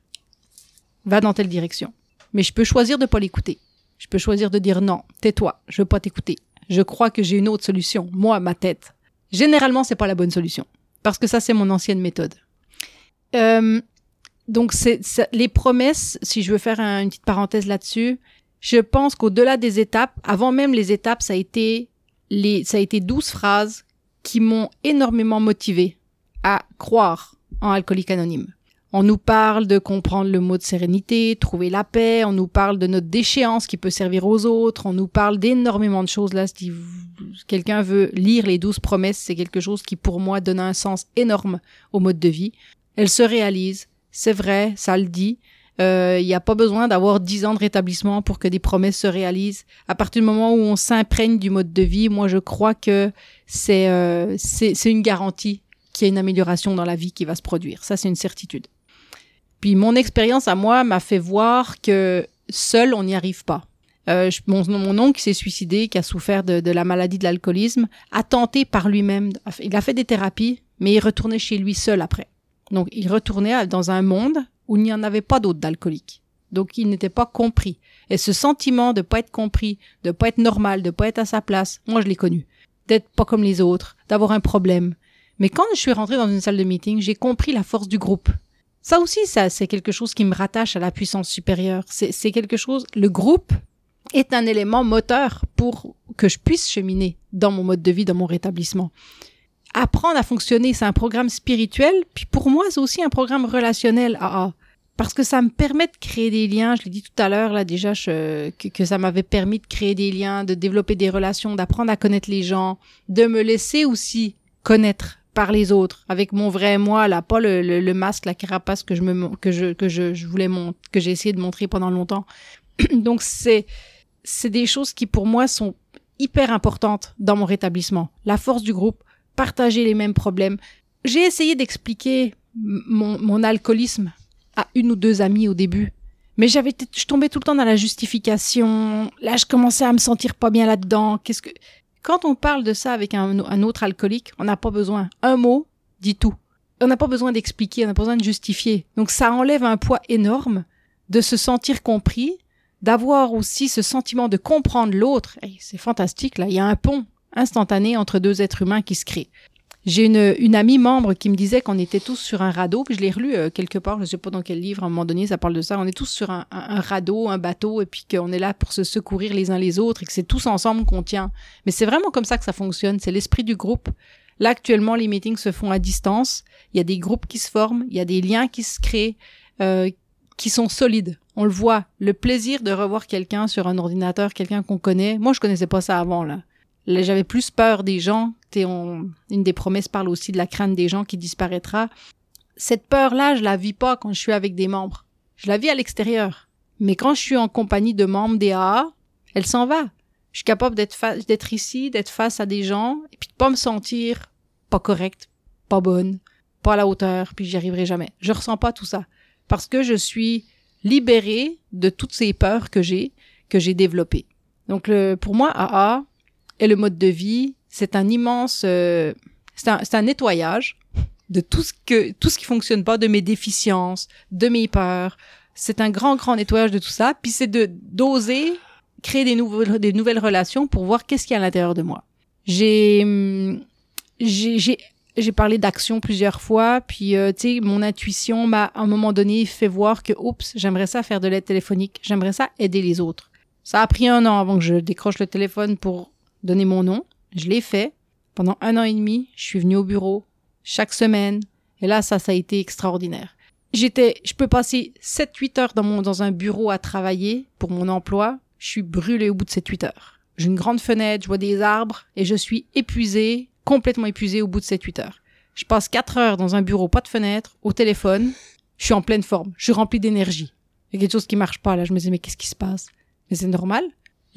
[1.04, 1.92] va dans telle direction
[2.32, 3.58] mais je peux choisir de pas l'écouter.
[3.98, 6.36] Je peux choisir de dire non, tais-toi, je veux pas t'écouter.
[6.70, 8.94] Je crois que j'ai une autre solution, moi, ma tête.
[9.32, 10.66] Généralement, c'est pas la bonne solution,
[11.02, 12.34] parce que ça, c'est mon ancienne méthode.
[13.34, 13.80] Euh,
[14.48, 15.00] donc, c'est
[15.32, 16.18] les promesses.
[16.22, 18.18] Si je veux faire une petite parenthèse là-dessus,
[18.60, 21.90] je pense qu'au-delà des étapes, avant même les étapes, ça a été
[22.30, 23.84] les, ça a été douze phrases
[24.22, 25.98] qui m'ont énormément motivé
[26.42, 28.52] à croire en alcoolique anonyme.
[28.92, 32.78] On nous parle de comprendre le mot de sérénité, trouver la paix, on nous parle
[32.78, 36.46] de notre déchéance qui peut servir aux autres, on nous parle d'énormément de choses là.
[36.46, 36.72] Si
[37.46, 41.06] quelqu'un veut lire les douze promesses, c'est quelque chose qui pour moi donne un sens
[41.16, 41.60] énorme
[41.92, 42.52] au mode de vie.
[42.96, 43.88] Elle se réalise,
[44.18, 45.38] c'est vrai, ça le dit.
[45.78, 48.98] Il euh, n'y a pas besoin d'avoir dix ans de rétablissement pour que des promesses
[48.98, 49.64] se réalisent.
[49.86, 53.12] À partir du moment où on s'imprègne du mode de vie, moi je crois que
[53.46, 55.62] c'est euh, c'est une garantie
[55.92, 57.84] qu'il y a une amélioration dans la vie qui va se produire.
[57.84, 58.66] Ça c'est une certitude.
[59.60, 63.62] Puis mon expérience à moi m'a fait voir que seul on n'y arrive pas.
[64.08, 67.86] Euh, mon, mon, oncle s'est suicidé, qui a souffert de, de la maladie de l'alcoolisme,
[68.10, 69.30] a tenté par lui-même.
[69.60, 72.26] Il a fait des thérapies, mais il retournait chez lui seul après.
[72.70, 76.22] Donc il retournait dans un monde où il n'y en avait pas d'autres d'alcooliques.
[76.52, 77.78] Donc il n'était pas compris.
[78.10, 81.24] Et ce sentiment de pas être compris, de pas être normal, de pas être à
[81.24, 82.46] sa place, moi je l'ai connu.
[82.86, 84.94] D'être pas comme les autres, d'avoir un problème.
[85.38, 87.98] Mais quand je suis rentrée dans une salle de meeting, j'ai compris la force du
[87.98, 88.30] groupe.
[88.80, 91.84] Ça aussi, ça, c'est quelque chose qui me rattache à la puissance supérieure.
[91.88, 93.52] C'est quelque chose, le groupe
[94.14, 98.14] est un élément moteur pour que je puisse cheminer dans mon mode de vie, dans
[98.14, 98.90] mon rétablissement.
[99.74, 104.16] Apprendre à fonctionner, c'est un programme spirituel, puis pour moi, c'est aussi un programme relationnel.
[104.20, 104.52] Ah, ah.
[104.96, 106.74] parce que ça me permet de créer des liens.
[106.74, 109.94] Je l'ai dit tout à l'heure, là, déjà, que, que ça m'avait permis de créer
[109.94, 114.36] des liens, de développer des relations, d'apprendre à connaître les gens, de me laisser aussi
[114.62, 118.82] connaître par les autres, avec mon vrai moi, là, pas le, le, masque, la carapace
[118.82, 120.48] que je me que je que je, je voulais
[120.90, 122.26] que j'ai essayé de montrer pendant longtemps.
[122.92, 123.64] Donc c'est
[124.24, 125.76] c'est des choses qui pour moi sont
[126.18, 128.08] hyper importantes dans mon rétablissement.
[128.24, 129.04] La force du groupe,
[129.38, 130.56] partager les mêmes problèmes.
[131.04, 134.12] J'ai essayé d'expliquer mon, mon alcoolisme
[134.56, 135.92] à une ou deux amies au début.
[136.38, 139.12] Mais j'avais, je tombais tout le temps dans la justification.
[139.20, 141.18] Là, je commençais à me sentir pas bien là-dedans.
[141.18, 141.50] Qu'est-ce que,
[142.02, 145.08] quand on parle de ça avec un, autre alcoolique, on n'a pas besoin.
[145.22, 145.68] Un mot
[146.00, 146.34] dit tout.
[146.80, 148.86] On n'a pas besoin d'expliquer, on n'a pas besoin de justifier.
[148.96, 150.64] Donc ça enlève un poids énorme
[151.10, 152.38] de se sentir compris,
[152.82, 155.38] d'avoir aussi ce sentiment de comprendre l'autre.
[155.60, 159.04] c'est fantastique, là, il y a un pont instantané entre deux êtres humains qui se
[159.04, 159.30] crée.
[159.86, 162.94] J'ai une, une amie membre qui me disait qu'on était tous sur un radeau, puis
[162.94, 164.88] je l'ai relu euh, quelque part, je ne sais pas dans quel livre, à un
[164.90, 165.78] moment donné, ça parle de ça.
[165.78, 168.72] On est tous sur un, un, radeau, un bateau, et puis qu'on est là pour
[168.72, 171.30] se secourir les uns les autres, et que c'est tous ensemble qu'on tient.
[171.64, 173.88] Mais c'est vraiment comme ça que ça fonctionne, c'est l'esprit du groupe.
[174.40, 176.44] Là, actuellement, les meetings se font à distance.
[176.74, 178.80] Il y a des groupes qui se forment, il y a des liens qui se
[178.80, 179.16] créent,
[179.60, 179.90] euh,
[180.36, 181.18] qui sont solides.
[181.34, 181.86] On le voit.
[181.98, 185.18] Le plaisir de revoir quelqu'un sur un ordinateur, quelqu'un qu'on connaît.
[185.18, 186.42] Moi, je connaissais pas ça avant, là.
[186.88, 188.32] J'avais plus peur des gens.
[188.54, 191.88] une des promesses parle aussi de la crainte des gens qui disparaîtra.
[192.56, 195.04] Cette peur-là, je la vis pas quand je suis avec des membres.
[195.36, 196.48] Je la vis à l'extérieur.
[196.80, 198.86] Mais quand je suis en compagnie de membres des AA,
[199.34, 199.84] elle s'en va.
[200.32, 203.50] Je suis capable d'être d'être ici, d'être face à des gens, et puis de pas
[203.50, 204.30] me sentir
[204.70, 205.28] pas correcte,
[205.68, 206.18] pas bonne,
[206.62, 208.10] pas à la hauteur, puis j'y arriverai jamais.
[208.20, 209.06] Je ressens pas tout ça.
[209.46, 210.44] Parce que je suis
[210.84, 213.12] libérée de toutes ces peurs que j'ai,
[213.48, 214.26] que j'ai développées.
[214.68, 216.04] Donc le, pour moi, AA,
[216.60, 219.12] et le mode de vie, c'est un immense, euh,
[219.54, 220.78] c'est un, un, nettoyage
[221.30, 225.16] de tout ce que tout ce qui fonctionne pas, de mes déficiences, de mes peurs.
[225.54, 227.14] C'est un grand grand nettoyage de tout ça.
[227.20, 228.54] Puis c'est de d'oser
[229.02, 231.82] créer des nouvelles des nouvelles relations pour voir qu'est-ce qu'il y a à l'intérieur de
[231.82, 232.04] moi.
[232.44, 233.04] J'ai
[234.20, 234.78] j'ai
[235.18, 239.12] j'ai parlé d'action plusieurs fois, puis euh, tu sais, mon intuition m'a à un moment
[239.12, 243.00] donné fait voir que, oups, j'aimerais ça faire de l'aide téléphonique, j'aimerais ça aider les
[243.00, 243.30] autres
[243.64, 246.12] Ça a pris un an avant que je décroche le téléphone pour
[246.42, 247.04] donner mon nom.
[247.36, 247.92] Je l'ai fait.
[248.34, 250.24] Pendant un an et demi, je suis venue au bureau
[250.62, 251.40] chaque semaine.
[251.80, 253.36] Et là, ça, ça a été extraordinaire.
[253.72, 257.88] J'étais, je peux passer 7-8 heures dans mon, dans un bureau à travailler pour mon
[257.88, 258.38] emploi.
[258.58, 260.20] Je suis brûlée au bout de ces 8 heures.
[260.36, 264.46] J'ai une grande fenêtre, je vois des arbres et je suis épuisée, complètement épuisée au
[264.46, 265.20] bout de ces 8 heures.
[265.54, 268.32] Je passe 4 heures dans un bureau, pas de fenêtre, au téléphone.
[268.78, 269.52] Je suis en pleine forme.
[269.56, 270.54] Je suis remplie d'énergie.
[270.92, 271.84] Il y a quelque chose qui marche pas là.
[271.84, 272.86] Je me dis mais qu'est-ce qui se passe?
[273.28, 273.84] Mais c'est normal.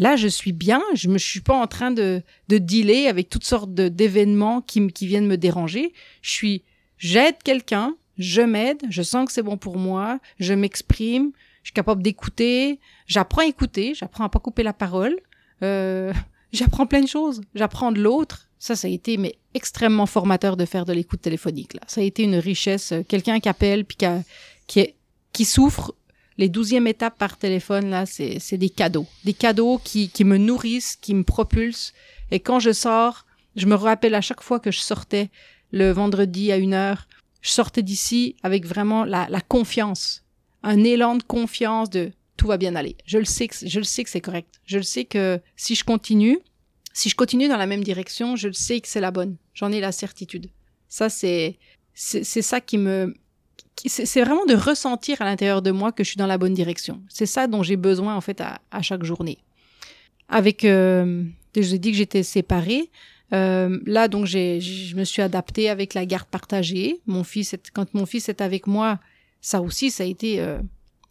[0.02, 0.82] Là, je suis bien.
[0.96, 5.06] Je me suis pas en train de de dealer avec toutes sortes d'événements qui qui
[5.06, 5.94] viennent me déranger.
[6.24, 6.64] Je suis
[6.98, 11.32] j'aide quelqu'un, je m'aide, je sens que c'est bon pour moi, je m'exprime,
[11.62, 15.16] je suis capable d'écouter, j'apprends à écouter, j'apprends à pas couper la parole,
[15.62, 16.12] euh,
[16.52, 18.50] j'apprends plein de choses, j'apprends de l'autre.
[18.58, 21.76] Ça, ça a été mais extrêmement formateur de faire de l'écoute téléphonique.
[21.76, 22.94] Là, ça a été une richesse.
[23.08, 24.24] Quelqu'un qui appelle puis qui, a,
[24.66, 24.96] qui, est,
[25.34, 25.94] qui souffre.
[26.42, 30.96] Les douzièmes étapes par téléphone là, c'est des cadeaux, des cadeaux qui qui me nourrissent,
[31.00, 31.94] qui me propulsent.
[32.32, 35.30] Et quand je sors, je me rappelle à chaque fois que je sortais
[35.70, 37.08] le vendredi à une heure,
[37.42, 40.26] je sortais d'ici avec vraiment la, la confiance,
[40.64, 42.98] un élan de confiance de tout va bien aller.
[43.06, 44.62] Je le sais que je le sais que c'est correct.
[44.66, 46.40] Je le sais que si je continue,
[46.92, 49.38] si je continue dans la même direction, je le sais que c'est la bonne.
[49.54, 50.50] J'en ai la certitude.
[50.88, 51.60] Ça c'est
[51.94, 53.14] c'est ça qui me
[53.90, 57.02] c'est vraiment de ressentir à l'intérieur de moi que je suis dans la bonne direction.
[57.10, 59.38] C'est ça dont j'ai besoin en fait à, chaque journée.
[60.30, 61.24] Avec, euh,
[61.56, 62.90] je vous ai dit que j'étais séparée.
[63.34, 67.02] Euh, là, donc, je me suis adaptée avec la garde partagée.
[67.08, 69.00] Mon fils, est, quand mon fils est avec moi,
[69.42, 70.40] ça aussi, ça a été.
[70.40, 70.60] Euh,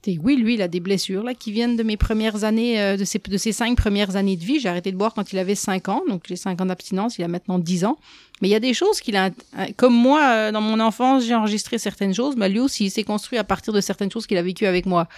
[0.06, 3.04] oui, lui, il a des blessures là qui viennent de mes premières années, euh, de
[3.04, 4.58] ses de ses cinq premières années de vie.
[4.58, 7.18] J'ai arrêté de boire quand il avait cinq ans, donc j'ai cinq ans d'abstinence.
[7.18, 7.98] Il a maintenant dix ans.
[8.40, 9.30] Mais il y a des choses qu'il a,
[9.76, 12.36] comme moi, euh, dans mon enfance, j'ai enregistré certaines choses.
[12.36, 14.86] Mais lui aussi, il s'est construit à partir de certaines choses qu'il a vécues avec
[14.86, 15.08] moi.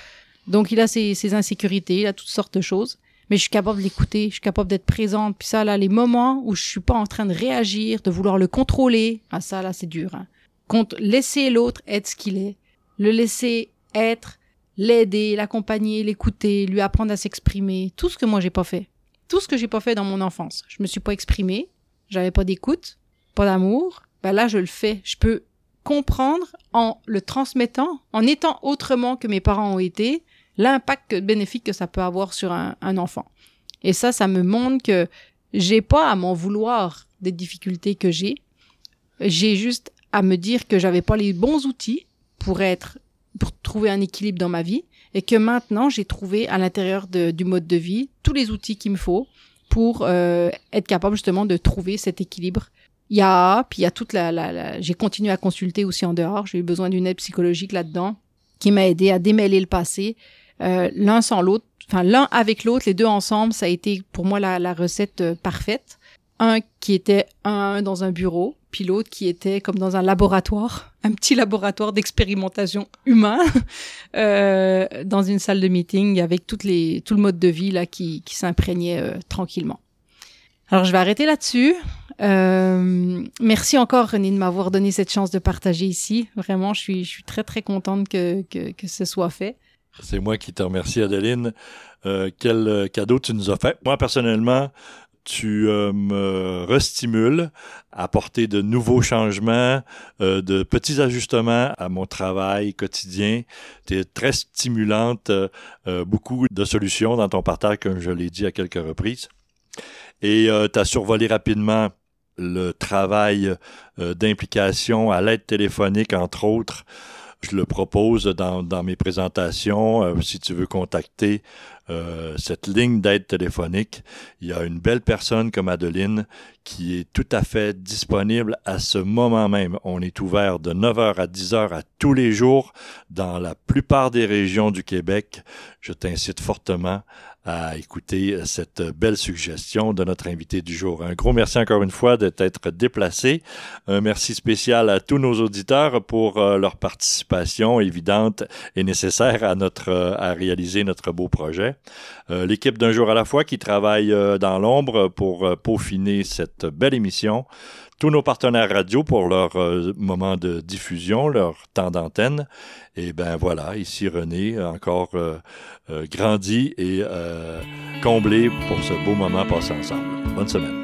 [0.49, 2.99] Donc, il a ses, ses insécurités, il a toutes sortes de choses
[3.33, 5.39] mais je suis capable de l'écouter, je suis capable d'être présente.
[5.39, 8.37] Puis ça, là, les moments où je suis pas en train de réagir, de vouloir
[8.37, 10.15] le contrôler, ah ça, là, c'est dur.
[10.15, 10.27] Hein.
[10.69, 12.57] Contre laisser l'autre être ce qu'il est,
[12.99, 14.39] le laisser être,
[14.77, 18.89] l'aider, l'accompagner, l'écouter, lui apprendre à s'exprimer, tout ce que moi j'ai pas fait,
[19.29, 20.65] tout ce que j'ai pas fait dans mon enfance.
[20.69, 21.69] Je me suis pas exprimée,
[22.09, 22.99] j'avais pas d'écoute,
[23.35, 24.03] pas d'amour.
[24.23, 25.01] Ben là, je le fais.
[25.05, 25.43] Je peux
[25.83, 30.23] comprendre en le transmettant, en étant autrement que mes parents ont été,
[30.57, 33.31] l'impact bénéfique que ça peut avoir sur un, un, enfant.
[33.83, 35.09] Et ça, ça me montre que
[35.55, 38.37] j'ai pas à m'en vouloir des difficultés que j'ai.
[39.21, 42.07] J'ai juste à me dire que j'avais pas les bons outils
[42.39, 42.99] pour être,
[43.39, 47.45] pour trouver un équilibre dans ma vie et que maintenant j'ai trouvé à l'intérieur du
[47.45, 49.27] mode de vie tous les outils qu'il me faut
[49.69, 52.69] pour euh, être capable justement de trouver cet équilibre.
[53.11, 55.85] Il y a, puis il y a toute la, la, la j'ai continué à consulter
[55.85, 56.47] aussi en dehors.
[56.47, 58.17] J'ai eu besoin d'une aide psychologique là-dedans
[58.59, 60.17] qui m'a aidé à démêler le passé
[60.63, 64.25] euh, l'un sans l'autre, enfin l'un avec l'autre, les deux ensemble, ça a été pour
[64.25, 65.99] moi la, la recette euh, parfaite.
[66.39, 70.92] Un qui était un dans un bureau, puis l'autre qui était comme dans un laboratoire,
[71.05, 73.39] un petit laboratoire d'expérimentation humain,
[74.17, 78.35] euh, dans une salle de meeting avec tout le mode de vie là qui, qui
[78.35, 79.81] s'imprégnait euh, tranquillement.
[80.69, 81.75] Alors je vais arrêter là-dessus.
[82.21, 86.29] Euh, merci encore René de m'avoir donné cette chance de partager ici.
[86.37, 89.57] Vraiment, je suis, très très contente que, que, que ce soit fait.
[90.01, 91.53] C'est moi qui te remercie, Adeline.
[92.03, 93.77] Quel cadeau tu nous as fait?
[93.85, 94.71] Moi, personnellement,
[95.25, 97.51] tu euh, me restimules
[97.93, 99.83] à apporter de nouveaux changements,
[100.21, 103.43] euh, de petits ajustements à mon travail quotidien.
[103.87, 108.47] Tu es très stimulante, euh, beaucoup de solutions dans ton partage, comme je l'ai dit
[108.47, 109.29] à quelques reprises.
[110.21, 111.89] Et tu as survolé rapidement
[112.37, 113.57] le travail
[113.99, 116.85] d'implication à l'aide téléphonique, entre autres.
[117.43, 120.03] Je le propose dans, dans mes présentations.
[120.03, 121.43] Euh, si tu veux contacter
[121.93, 124.03] euh, cette ligne d'aide téléphonique,
[124.41, 126.27] il y a une belle personne comme Adeline
[126.65, 129.79] qui est tout à fait disponible à ce moment même.
[129.85, 132.73] On est ouvert de 9h à 10h à tous les jours
[133.11, 135.43] dans la plupart des régions du Québec.
[135.81, 137.03] Je t'incite fortement
[137.45, 141.03] à écouter cette belle suggestion de notre invité du jour.
[141.03, 143.43] Un gros merci encore une fois de t'être déplacé.
[143.89, 148.45] Un merci spécial à tous nos auditeurs pour euh, leur participation évidente
[148.77, 151.75] et nécessaire à notre euh, à réaliser notre beau projet.
[152.31, 156.95] Euh, l'équipe d'un jour à la fois qui travaille dans l'ombre pour peaufiner cette belle
[156.95, 157.45] émission
[158.03, 162.49] tous nos partenaires radio pour leur euh, moment de diffusion, leur temps d'antenne.
[162.97, 165.39] Et ben voilà, ici René, encore euh,
[165.89, 167.05] euh, grandi et
[168.03, 170.35] comblé pour ce beau moment passé ensemble.
[170.35, 170.82] Bonne semaine.